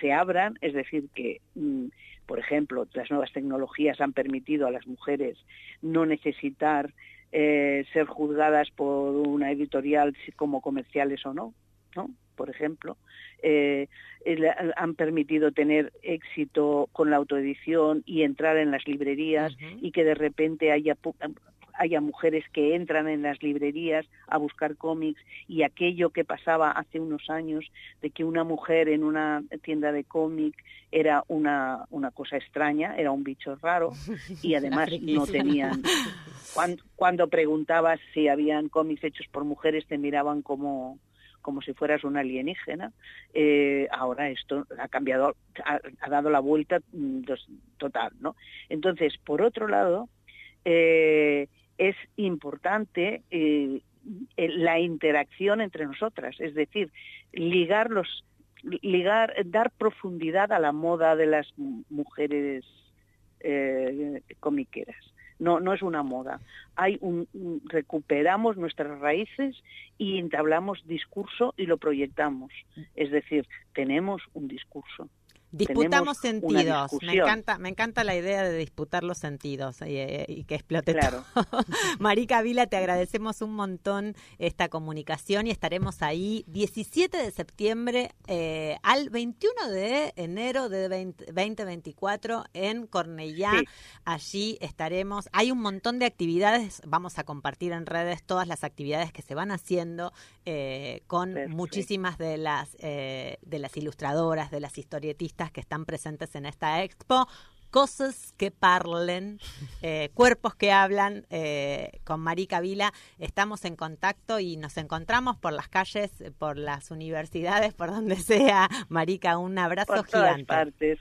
[0.00, 1.86] se abran, es decir, que, mm,
[2.28, 5.38] por ejemplo, las nuevas tecnologías han permitido a las mujeres
[5.80, 6.92] no necesitar
[7.32, 11.54] eh, ser juzgadas por una editorial como comerciales o no,
[11.96, 12.10] ¿no?
[12.36, 12.98] Por ejemplo,
[13.42, 13.88] eh,
[14.76, 20.14] han permitido tener éxito con la autoedición y entrar en las librerías y que de
[20.14, 20.96] repente haya
[21.78, 27.00] haya mujeres que entran en las librerías a buscar cómics y aquello que pasaba hace
[27.00, 27.64] unos años
[28.02, 30.54] de que una mujer en una tienda de cómic
[30.90, 33.92] era una, una cosa extraña, era un bicho raro
[34.42, 35.82] y además no tenían...
[36.54, 40.98] Cuando, cuando preguntabas si habían cómics hechos por mujeres te miraban como
[41.40, 42.92] como si fueras un alienígena.
[43.32, 48.34] Eh, ahora esto ha cambiado, ha, ha dado la vuelta mm, dos- total, ¿no?
[48.68, 50.08] Entonces, por otro lado,
[50.64, 51.48] eh,
[51.78, 53.80] es importante eh,
[54.36, 56.90] eh, la interacción entre nosotras, es decir,
[57.32, 58.24] ligar los
[58.82, 62.64] ligar, dar profundidad a la moda de las mu- mujeres
[63.40, 64.96] eh, comiqueras.
[65.38, 66.40] No, no es una moda.
[66.74, 67.28] Hay un-
[67.66, 69.62] recuperamos nuestras raíces
[69.96, 72.50] y entablamos discurso y lo proyectamos.
[72.96, 75.08] Es decir, tenemos un discurso.
[75.50, 76.92] Disputamos sentidos.
[77.02, 80.92] Me encanta, me encanta la idea de disputar los sentidos y, eh, y que explote
[80.92, 81.24] Claro.
[81.34, 81.44] todo.
[81.98, 88.76] Marica Vila, te agradecemos un montón esta comunicación y estaremos ahí 17 de septiembre eh,
[88.82, 93.52] al 21 de enero de 20 2024 en Cornellá.
[93.58, 93.64] Sí.
[94.04, 95.28] Allí estaremos.
[95.32, 96.82] Hay un montón de actividades.
[96.86, 100.12] Vamos a compartir en redes todas las actividades que se van haciendo
[100.44, 101.56] eh, con Perfecto.
[101.56, 106.82] muchísimas de las eh, de las ilustradoras, de las historietistas que están presentes en esta
[106.82, 107.26] expo.
[107.70, 109.38] Cosas que parlen,
[109.82, 115.52] eh, cuerpos que hablan, eh, con Marica Vila estamos en contacto y nos encontramos por
[115.52, 118.68] las calles, por las universidades, por donde sea.
[118.88, 120.46] Marica, un abrazo por todas gigante.
[120.46, 120.98] partes.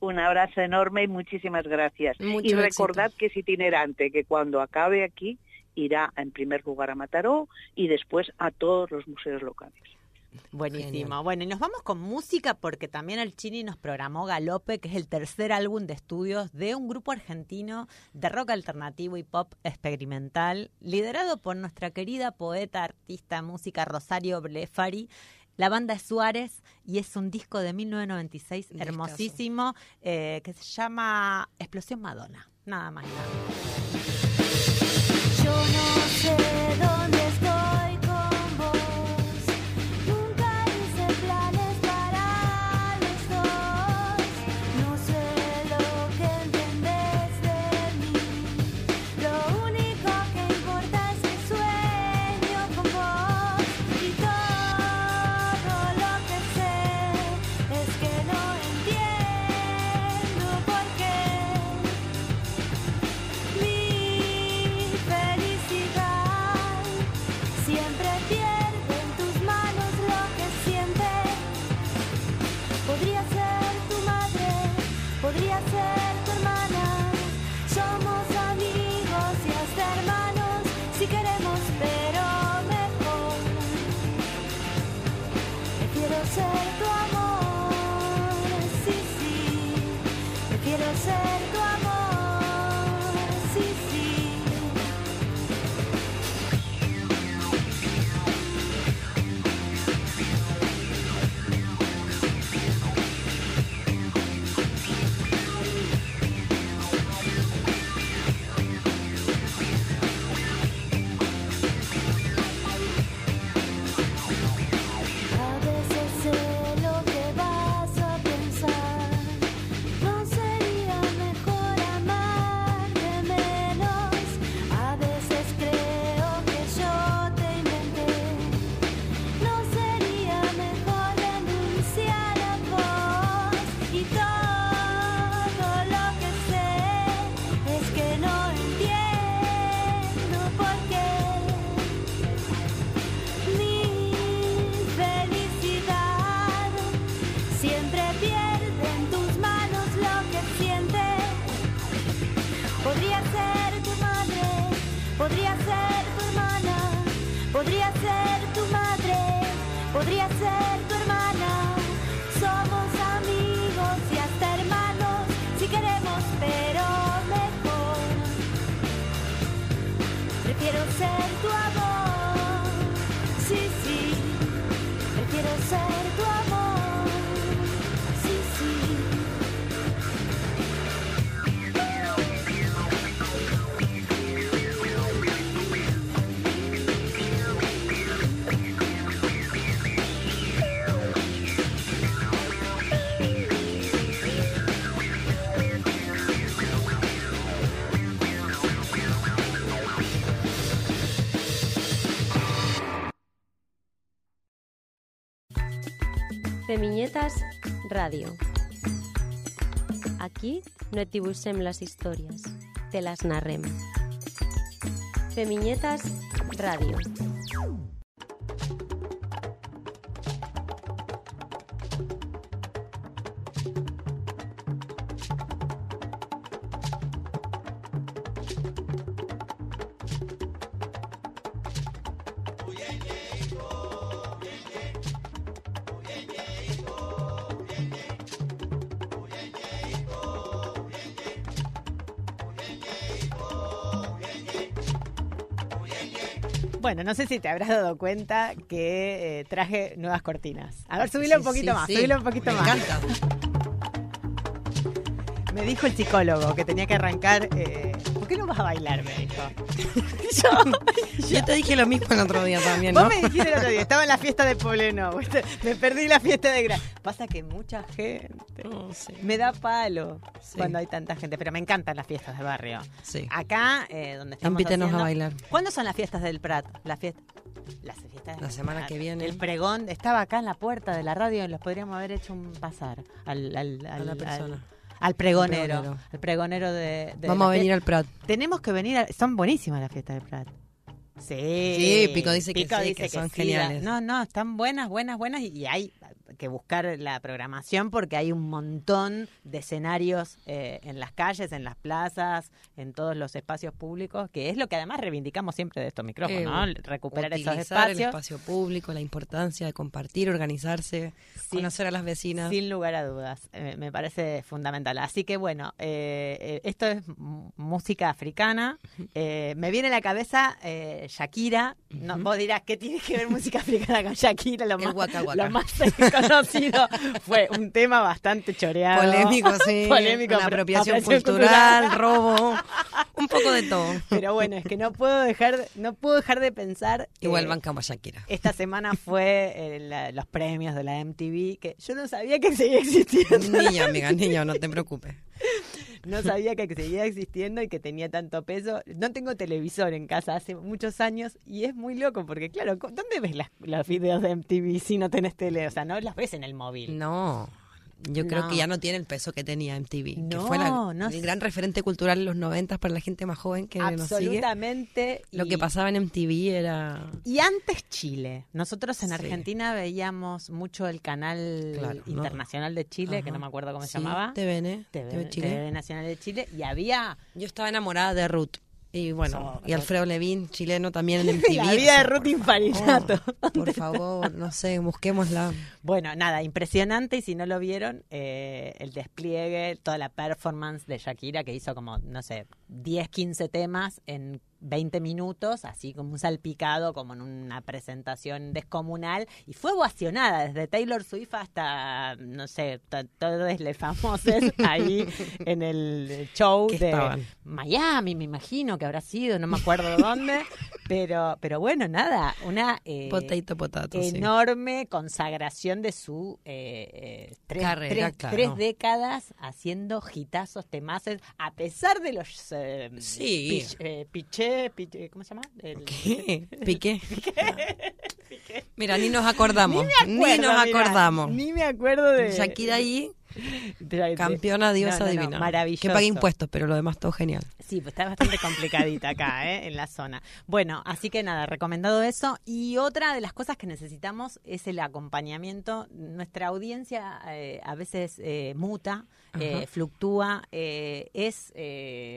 [0.00, 2.18] Un abrazo enorme y muchísimas gracias.
[2.20, 3.18] Mucho y recordad éxito.
[3.18, 5.38] que es itinerante, que cuando acabe aquí
[5.74, 9.82] irá en primer lugar a Mataró y después a todos los museos locales.
[10.52, 10.90] Buenísimo.
[10.90, 11.24] Genial.
[11.24, 14.96] Bueno, y nos vamos con música porque también el Chini nos programó Galope, que es
[14.96, 20.70] el tercer álbum de estudios de un grupo argentino de rock alternativo y pop experimental,
[20.80, 25.08] liderado por nuestra querida poeta, artista, música Rosario Blefari.
[25.56, 28.88] La banda es Suárez y es un disco de 1996 Discazo.
[28.88, 32.48] hermosísimo eh, que se llama Explosión Madonna.
[32.64, 33.04] Nada más.
[33.04, 33.18] nada.
[35.42, 36.36] Yo no sé
[36.78, 37.17] dónde
[210.24, 212.48] Aquí no et dibuixem les històries,
[212.92, 213.66] te les narrem.
[215.36, 216.08] Femiñetas
[216.58, 217.27] Radio.
[246.98, 250.84] Bueno, no sé si te habrás dado cuenta que eh, traje nuevas cortinas.
[250.88, 251.94] A ver, subilo un poquito sí, más, sí.
[251.94, 252.66] subilo un poquito Me más.
[252.76, 253.00] encanta.
[255.54, 257.48] Me dijo el psicólogo que tenía que arrancar.
[257.54, 259.04] eh, ¿Por qué no vas a bailar?
[259.04, 259.42] Me dijo.
[261.28, 263.80] Yo te dije lo mismo el otro día también, Vos me dijiste el otro día,
[263.82, 265.16] estaba en la fiesta de Pobleno.
[265.16, 265.44] ¿viste?
[265.62, 266.80] Me perdí la fiesta de Gra.
[267.02, 268.28] Pasa que mucha gente.
[268.64, 269.12] No, sí.
[269.22, 270.56] Me da palo Sí.
[270.56, 272.80] cuando hay tanta gente, pero me encantan las fiestas de barrio.
[273.02, 273.26] Sí.
[273.30, 275.32] Acá, eh, donde estamos Invítenos a bailar.
[275.50, 276.66] ¿Cuándo son las fiestas del Prat?
[276.84, 277.20] La fiesta.
[277.82, 278.88] Las fiestas La semana Prat.
[278.88, 279.24] que viene.
[279.26, 282.32] El pregón estaba acá en la puerta de la radio y los podríamos haber hecho
[282.32, 284.64] un pasar al, al, A la persona.
[285.00, 285.62] al pregonero.
[285.76, 285.98] Al pregonero.
[286.12, 288.06] Al pregonero de, de Vamos a venir al Prat.
[288.26, 288.96] Tenemos que venir.
[288.98, 290.48] a- Son buenísimas las fiestas del Prat.
[291.18, 291.34] Sí.
[292.06, 293.82] Sí, Pico dice que sí, dice que son geniales.
[293.82, 295.40] No, no, están buenas, buenas, buenas.
[295.40, 295.92] Y, y hay
[296.36, 301.64] que buscar la programación porque hay un montón de escenarios eh, en las calles, en
[301.64, 305.88] las plazas, en todos los espacios públicos, que es lo que además reivindicamos siempre de
[305.88, 306.66] estos micrófonos, Eh, ¿no?
[306.84, 308.08] Recuperar esos Utilizar el espacios.
[308.08, 311.56] espacio público, la importancia de compartir, organizarse, Sí.
[311.56, 312.50] conocer a las vecinas.
[312.50, 314.98] Sin lugar a dudas, eh, me parece fundamental.
[314.98, 317.02] Así que bueno, eh, esto es
[317.56, 318.78] música africana.
[319.14, 321.76] Eh, me viene a la cabeza eh, Shakira.
[321.90, 322.22] No, Ujú.
[322.24, 324.66] Vos dirás, ¿qué tiene que ver música africana con Shakira?
[324.66, 325.44] Lo El más, Waka Waka.
[325.44, 325.64] lo más
[326.20, 326.88] conocido
[327.26, 329.02] fue un tema bastante choreado.
[329.02, 329.86] Polémico, sí.
[329.88, 332.54] Polémico, Una apropiación cultural, robo,
[333.14, 333.86] un poco de todo.
[334.08, 337.08] Pero bueno, es que no puedo dejar, no puedo dejar de pensar.
[337.20, 338.22] Igual eh, bancamos a Shakira.
[338.28, 342.54] Esta semana fue eh, la- los premios de la MTV, que yo no sabía que
[342.54, 343.38] seguía existiendo.
[343.62, 345.14] Niño, amiga, niño, no te preocupes.
[346.06, 348.80] No sabía que seguía existiendo y que tenía tanto peso.
[348.86, 353.20] No tengo televisor en casa hace muchos años y es muy loco porque, claro, ¿dónde
[353.20, 355.66] ves las, los videos de MTV si no tenés tele?
[355.66, 356.98] O sea, no las ves en el móvil.
[356.98, 357.48] No,
[358.02, 360.70] yo creo que ya no tiene el peso que tenía MTV, que No, fue la-
[360.94, 361.20] no el sé.
[361.20, 364.02] gran referente cultural en los 90 para la gente más joven que nos sigue.
[364.02, 365.22] Absolutamente.
[365.32, 367.10] Lo y- que pasaba en MTV era...
[367.24, 368.46] Y antes Chile.
[368.52, 369.14] Nosotros en Sí.
[369.14, 374.32] Argentina veíamos mucho el canal internacional de Chile, que no me acuerdo cómo se llamaba.
[374.34, 375.48] TVN, TV, TV Chile.
[375.48, 376.48] TV Nacional de Chile.
[376.56, 378.56] Y había Yo estaba enamorada de Ruth.
[378.90, 381.54] Y bueno, So- y Alfredo Levin, chileno también en MTV.
[381.56, 383.20] la vida de Ruth Infarinato.
[383.54, 385.52] por favor, no sé, busquémosla.
[385.82, 390.98] Bueno, nada, impresionante y si no lo vieron, eh, el despliegue, toda la performance de
[390.98, 396.18] Shakira que hizo como, no sé, 10, 15 temas en 20 minutos, así como un
[396.18, 402.80] salpicado, como en una presentación descomunal, y fue ovacionada desde Taylor Swift hasta, no sé,
[402.88, 404.34] to- todos los famosos
[404.66, 405.06] ahí
[405.44, 407.26] en el show de estaban.
[407.44, 410.40] Miami, me imagino que habrá sido, no me acuerdo dónde,
[410.88, 412.80] pero, pero bueno, nada, una...
[412.84, 414.16] eh, Potato, potato, sí.
[414.16, 416.88] enorme consagración de su eh,
[417.30, 418.36] eh, tres, Carrera, tres- claro.
[418.36, 423.48] tres décadas haciendo hitazos, temaces, a pesar de los eh, Sí.
[423.50, 424.06] pich- eh,
[425.10, 425.42] ¿cómo se llama?
[425.62, 426.46] El- ¿Qué?
[426.64, 427.00] ¿Piqué?
[428.76, 429.84] Mira, ni nos acordamos.
[430.06, 431.30] Ni, Acuerdo, nos acordamos.
[431.30, 432.82] Ni me acuerdo de Shakira de-
[434.16, 435.38] campeona, diosa no, no, no, divina.
[435.38, 435.82] maravilloso.
[435.82, 437.42] Que pague impuestos, pero lo demás todo genial.
[437.58, 439.66] Sí, pues está bastante complicadita acá, ¿eh?
[439.66, 440.22] en la zona.
[440.46, 442.38] Bueno, así que nada, recomendado eso.
[442.44, 445.86] Y otra de las cosas que necesitamos es el acompañamiento.
[445.90, 449.06] Nuestra audiencia eh, a veces eh, muta,
[449.38, 451.52] eh, fluctúa, es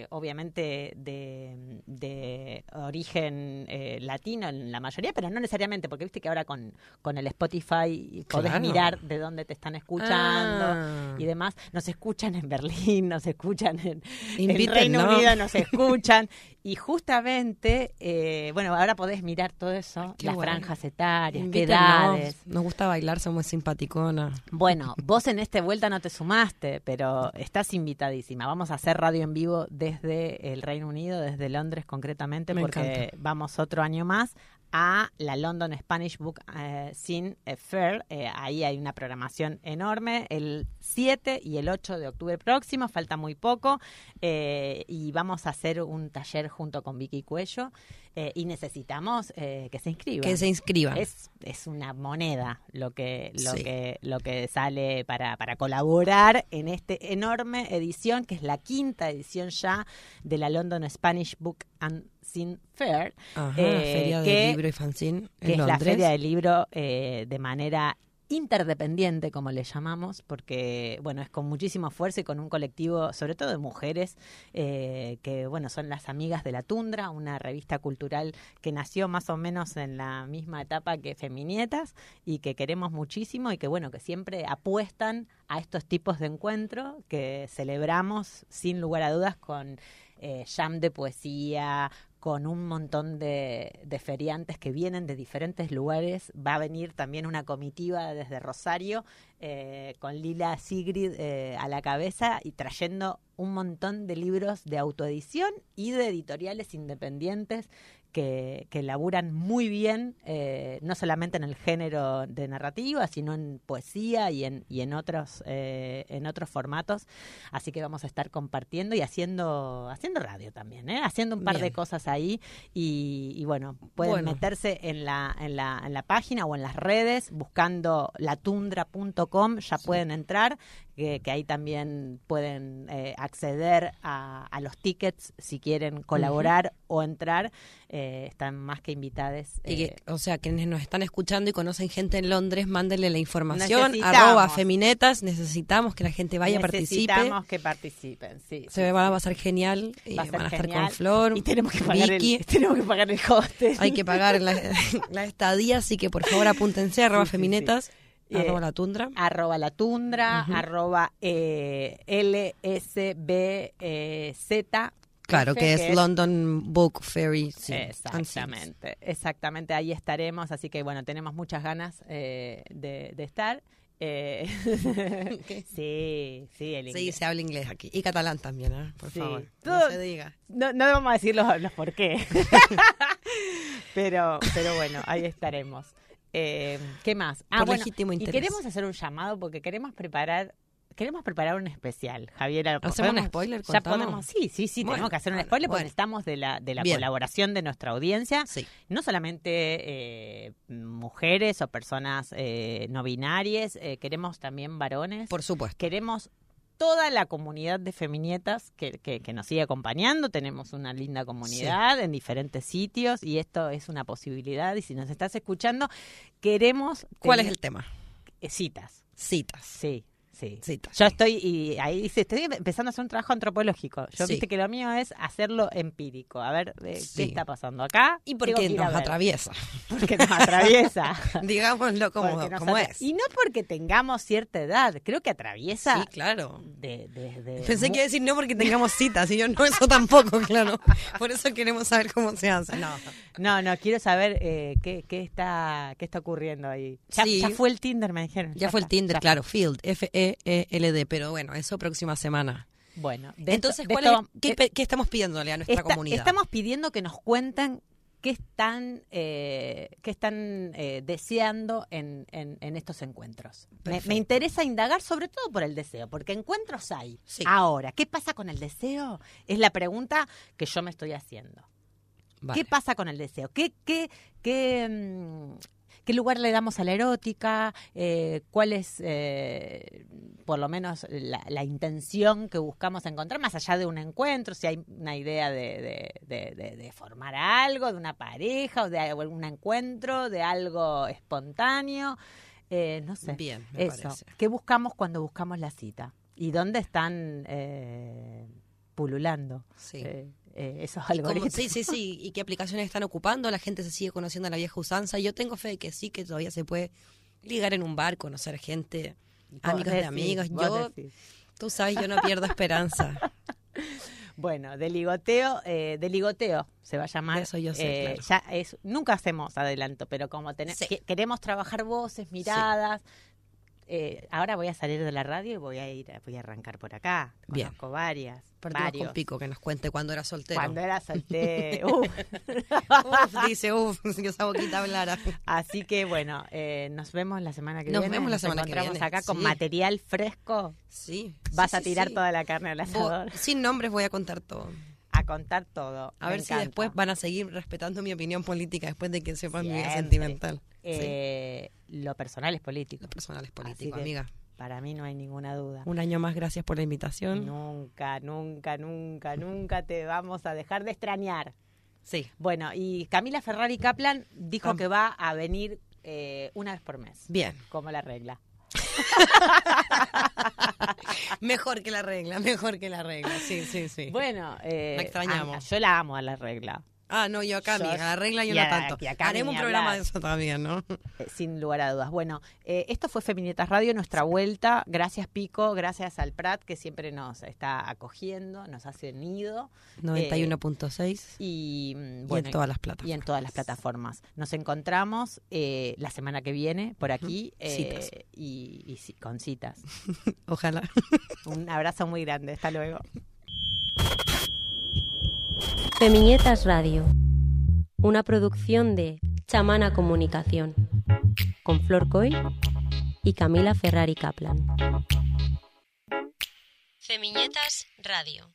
[0.10, 3.68] obviamente de, de origen
[4.00, 8.26] latino en la mayoría, pero no necesariamente, porque viste que ahora con, con el Spotify
[8.30, 8.60] podés Claro.
[8.60, 11.16] mirar de dónde te están escuchando Ah.
[11.18, 11.41] y demás.
[11.72, 14.02] Nos escuchan en Berlín, nos escuchan en,
[14.38, 15.16] en Inviten, Reino ¿no?
[15.16, 16.30] Unido, nos escuchan.
[16.64, 20.52] Y justamente, eh, bueno, ahora podés mirar todo eso, Qué las bueno.
[20.52, 22.38] franjas etarias, qué edades.
[22.46, 24.40] Nos gusta bailar, somos simpaticonas.
[24.52, 28.46] Bueno, vos en este vuelta no te sumaste, pero estás invitadísima.
[28.46, 32.80] Vamos a hacer radio en vivo desde el Reino Unido, desde Londres concretamente, Me porque
[32.80, 33.18] encanta.
[33.18, 34.36] vamos otro año más
[34.72, 38.06] a la London Spanish Book eh, Scene Fair.
[38.10, 43.18] Eh, ahí hay una programación enorme, el 7 y el 8 de octubre próximo, falta
[43.18, 43.80] muy poco,
[44.22, 47.72] eh, y vamos a hacer un taller junto con Vicky Cuello.
[48.16, 50.22] Eh, y necesitamos eh, que se inscriban.
[50.30, 50.98] Que se inscriban.
[50.98, 53.64] Es, es una moneda lo que lo Sí.
[53.64, 59.10] que lo que sale para, para colaborar en este enorme edición que es la quinta
[59.10, 59.86] edición ya
[60.24, 64.72] de la London Spanish Book and Scene Fair Ajá, eh, feria que- de libro y
[64.72, 65.90] fanzine en que es la Londres.
[65.94, 67.98] feria del libro eh, de manera
[68.32, 73.36] interdependiente, como le llamamos, porque bueno, es con muchísimo esfuerzo y con un colectivo, sobre
[73.36, 74.18] todo de mujeres,
[74.54, 79.30] eh, que bueno, son las Amigas de la Tundra, una revista cultural que nació más
[79.30, 83.92] o menos en la misma etapa que Feminietas y que queremos muchísimo y que bueno,
[83.92, 89.80] que siempre apuestan a estos tipos de encuentro que celebramos sin lugar a dudas con
[90.24, 91.92] eh, jam de poesía,
[92.22, 96.32] con un montón de, feriantes que vienen de diferentes lugares.
[96.36, 99.04] Va a venir también una comitiva desde Rosario
[99.40, 104.78] eh, con Lila Sigrid eh, a la cabeza y trayendo un montón de libros de
[104.78, 107.72] autoedición y de editoriales independientes
[108.12, 113.60] que, que laburan muy bien, eh, no solamente en el género de narrativa, sino en
[113.66, 117.08] poesía y en, y en, otros, eh, en otros formatos.
[117.52, 121.02] Así que vamos a estar compartiendo y haciendo, haciendo radio también, ¿eh?
[121.04, 122.40] haciendo un par de cosas ahí.
[122.74, 124.32] Y, y bueno, pueden Bueno.
[124.34, 129.78] meterse en la, en, la, en la página o en las redes buscando latundra.com, ya
[129.78, 130.58] pueden entrar.
[131.02, 137.02] Que, que ahí también pueden eh, acceder a, a los tickets si quieren colaborar o
[137.02, 137.52] entrar.
[137.90, 139.60] Eh, están más que invitadas.
[139.64, 143.96] Eh, o sea, quienes nos están escuchando y conocen gente en Londres, mándenle la información.
[144.04, 145.24] Arroba feminetas.
[145.24, 147.12] Necesitamos que la gente vaya, participe.
[147.12, 148.68] necesitamos que participen, sí.
[148.70, 149.08] Se sí, va sí.
[149.08, 149.94] a pasar genial.
[150.16, 150.84] Va a ser van a estar genial.
[150.86, 151.34] con Flor.
[151.36, 152.36] Y tenemos que pagar, Vicky.
[152.36, 153.76] el, tenemos que pagar el hostel.
[153.80, 154.54] Hay que pagar la,
[155.10, 157.04] la estadía, así que por favor apúntense.
[157.04, 157.92] Arroba Sí, sí,
[158.32, 159.10] Eh, Arroba la tundra.
[159.16, 162.00] arroba la tundra, arroba eh,
[163.52, 164.92] LSBZ.
[165.24, 167.52] Claro, que es es London Book Ferry.
[167.52, 167.74] sí.
[167.74, 173.62] Exactamente, exactamente, ahí estaremos, así que bueno, tenemos muchas ganas eh, de, de estar.
[174.04, 174.46] Eh,
[175.76, 177.16] sí, sí, el Sí, inglés.
[177.16, 177.90] se habla inglés aquí.
[177.94, 178.94] Y catalán también, ¿eh?
[178.98, 179.20] por Sí.
[179.20, 179.46] favor.
[179.64, 180.36] Todo- No se diga.
[180.50, 182.18] No, no vamos a decir los, los por qué.
[183.94, 185.86] pero, pero bueno, ahí estaremos.
[186.34, 187.44] Eh, ¿Qué más?
[187.44, 190.56] Por bueno, legítimo y queremos hacer un llamado porque queremos preparar
[190.96, 192.68] queremos preparar un especial, Javier.
[192.68, 193.62] ¿Hacemos un ¿Podemos- spoiler?
[193.64, 195.84] Ya podemos, sí, sí, sí, Bueno, tenemos que hacer un bueno, spoiler porque bueno.
[195.86, 196.98] necesitamos de la, de la Bien.
[196.98, 198.46] colaboración de nuestra audiencia.
[198.46, 198.68] Sí.
[198.90, 205.30] No solamente eh, mujeres o personas eh, no binarias, eh, queremos también varones.
[205.30, 205.78] Por supuesto.
[205.78, 206.30] Queremos
[206.82, 210.30] toda la comunidad de feminietas que, que, que nos sigue acompañando.
[210.30, 214.76] Tenemos una linda comunidad en diferentes sitios y esto es una posibilidad.
[214.76, 215.90] Y si nos estás escuchando,
[216.40, 217.06] queremos...
[217.20, 217.86] ¿Cuál es el tema?
[218.42, 219.64] eh, Citas, Citas.
[219.64, 220.06] sí.
[220.42, 220.60] Sí.
[220.64, 220.98] Citas.
[220.98, 224.08] Yo estoy, y ahí dice, estoy empezando a hacer un trabajo antropológico.
[224.10, 224.34] Yo Sí.
[224.34, 226.42] viste que lo mío es hacerlo empírico.
[226.42, 227.14] A ver, eh, Sí.
[227.18, 228.20] ¿qué está pasando acá?
[228.26, 229.52] Y porque nos atraviesa.
[229.90, 231.14] Porque nos atraviesa.
[231.44, 233.02] Digámoslo como, como es.
[233.02, 236.62] Y no porque tengamos cierta edad, creo que atraviesa Sí, claro.
[236.64, 239.64] de, de- de- Pensé que iba a decir no porque tengamos citas y yo no,
[239.66, 240.80] eso tampoco, claro.
[241.20, 242.76] Por eso queremos saber cómo se hace.
[242.78, 242.90] No.
[243.38, 246.98] No, no, quiero saber eh, qué, qué está qué está ocurriendo ahí.
[247.10, 247.40] Ya, Sí.
[247.42, 248.54] ya fue el Tinder, me dijeron.
[248.56, 249.80] Ya fue el Tinder, claro, Field,
[250.40, 252.68] F-E-E-L-D, pero bueno, eso próxima semana.
[252.96, 255.74] Bueno, de Entonces, esto- de ¿cuál esto- es, qué, eh, qué estamos pidiéndole a nuestra
[255.76, 256.18] Está- comunidad?
[256.20, 257.82] Estamos pidiendo que nos cuenten
[258.22, 263.68] qué están, eh, qué están eh, deseando en, en- en estos encuentros.
[264.06, 267.20] Me, interesa indagar sobre todo por el deseo, porque encuentros hay.
[267.26, 267.44] Sí.
[267.48, 269.20] Ahora, ¿qué pasa con el deseo?
[269.48, 270.28] Es la pregunta
[270.58, 271.64] que yo me estoy haciendo.
[272.42, 272.60] Vale.
[272.60, 273.50] ¿Qué pasa con el deseo?
[273.54, 274.10] ¿Qué, qué,
[274.44, 275.54] qué, mm,
[276.04, 277.74] qué lugar le damos a la erótica?
[277.96, 280.06] Eh, ¿Cuál es, eh,
[280.46, 284.54] por lo menos, la, la intención que buscamos encontrar, más allá de un encuentro?
[284.56, 288.90] Si hay una idea de, de- de- de- de formar algo, de una pareja, o
[288.90, 292.18] de algún encuentro, de algo espontáneo.
[292.70, 293.34] Eh, no sé.
[293.34, 294.04] Bien, me Eso.
[294.04, 294.26] parece.
[294.38, 296.14] ¿Qué buscamos cuando buscamos la cita?
[296.36, 298.48] ¿Y dónde están eh,
[298.96, 299.66] pululando?
[299.76, 300.04] Sí.
[300.56, 301.54] Eh, esos ¿Y cómo- algoritmos.
[301.54, 302.18] sí, sí, sí.
[302.22, 303.50] ¿Y qué aplicaciones están ocupando?
[303.52, 305.18] La gente se sigue conociendo a la vieja usanza.
[305.20, 306.92] Yo tengo fe de que sí, que todavía se puede
[307.44, 309.16] ligar en un bar, conocer gente,
[309.64, 310.50] amigos de amigos.
[310.50, 311.14] Yo, decís.
[311.58, 313.32] tú sabes, yo no pierdo esperanza.
[314.38, 317.42] Bueno, de ligoteo, eh, de ligoteo se va a llamar.
[317.44, 318.44] Eso yo sé, Eh, claro.
[318.50, 321.00] Ya es, nunca hacemos adelanto, pero como tenemos, Sí.
[321.06, 323.02] queremos trabajar voces, miradas.
[323.94, 326.80] Eh, ahora voy a salir de la radio y voy a ir, voy a arrancar
[326.80, 327.36] por acá.
[327.50, 327.68] Bien.
[327.68, 328.42] Conozco varias.
[328.62, 330.58] Partimos con Pico, que nos cuente cuando era soltero.
[330.62, 332.00] Cuando era soltero.
[332.00, 332.08] Uf.
[333.06, 335.18] Uf, dice, uff, si esa boquita hablara.
[335.46, 338.18] Así que bueno, eh, nos vemos la semana que Nos viene.
[338.18, 339.44] vemos la semana que encontramos viene, acá con sí.
[339.44, 340.74] material fresco.
[340.88, 341.36] Sí.
[341.52, 342.14] Vas sí, a tirar sí.
[342.14, 343.30] toda la carne al asador.
[343.34, 344.70] Sin nombres voy a contar todo.
[345.12, 346.14] A contar todo.
[346.20, 349.36] A Me ver si después van a seguir respetando mi opinión política después de que
[349.36, 350.62] sepan mi vida Siempre.
[350.84, 350.90] Sí.
[350.94, 353.04] Eh, Lo personal es político.
[353.04, 354.28] Lo personal es político, amiga.
[354.58, 355.82] Para mí no hay ninguna duda.
[355.86, 357.46] Un año más, gracias por la invitación.
[357.46, 361.54] Nunca, nunca, nunca, nunca te vamos a dejar de extrañar.
[362.04, 366.98] Sí, Bueno, y Camila Ferrari Kaplan dijo que va a venir eh, una vez por
[366.98, 367.56] mes, bien.
[367.70, 368.40] como la regla.
[371.42, 373.38] Mejor que la regla, mejor que la regla.
[373.40, 374.10] Sí, sí, sí.
[374.12, 375.58] Bueno, eh, La extrañamos.
[375.58, 378.54] a- yo la amo a la regla, ah, no, yo acá, amiga, la regla yo
[378.54, 378.98] y no tanto.
[379.00, 380.84] y acá Haremos un programa de eso también, ¿no?
[381.20, 382.10] eh, sin lugar a dudas.
[382.10, 384.84] Bueno, eh, esto fue Feminietas Radio, nuestra vuelta.
[384.88, 389.70] Gracias Pico, gracias al Prat que siempre nos está acogiendo, nos hace nido.
[390.02, 393.10] 91.6 Y, mm, y bueno, en todas las plataformas.
[393.10, 394.24] y en todas las plataformas.
[394.36, 398.10] Nos encontramos eh, la semana que viene por aquí Citas.
[398.34, 399.78] y, y sí, con citas.
[400.48, 400.82] Ojalá.
[401.46, 402.54] Un abrazo muy grande.
[402.54, 403.00] Hasta luego.
[405.98, 407.06] Femiñetas Radio,
[407.98, 410.74] una producción de Chamana Comunicación,
[411.64, 412.36] con Flor Coy
[413.24, 414.66] y Camila Ferrari Kaplan.
[417.00, 418.48] Femiñetas Radio.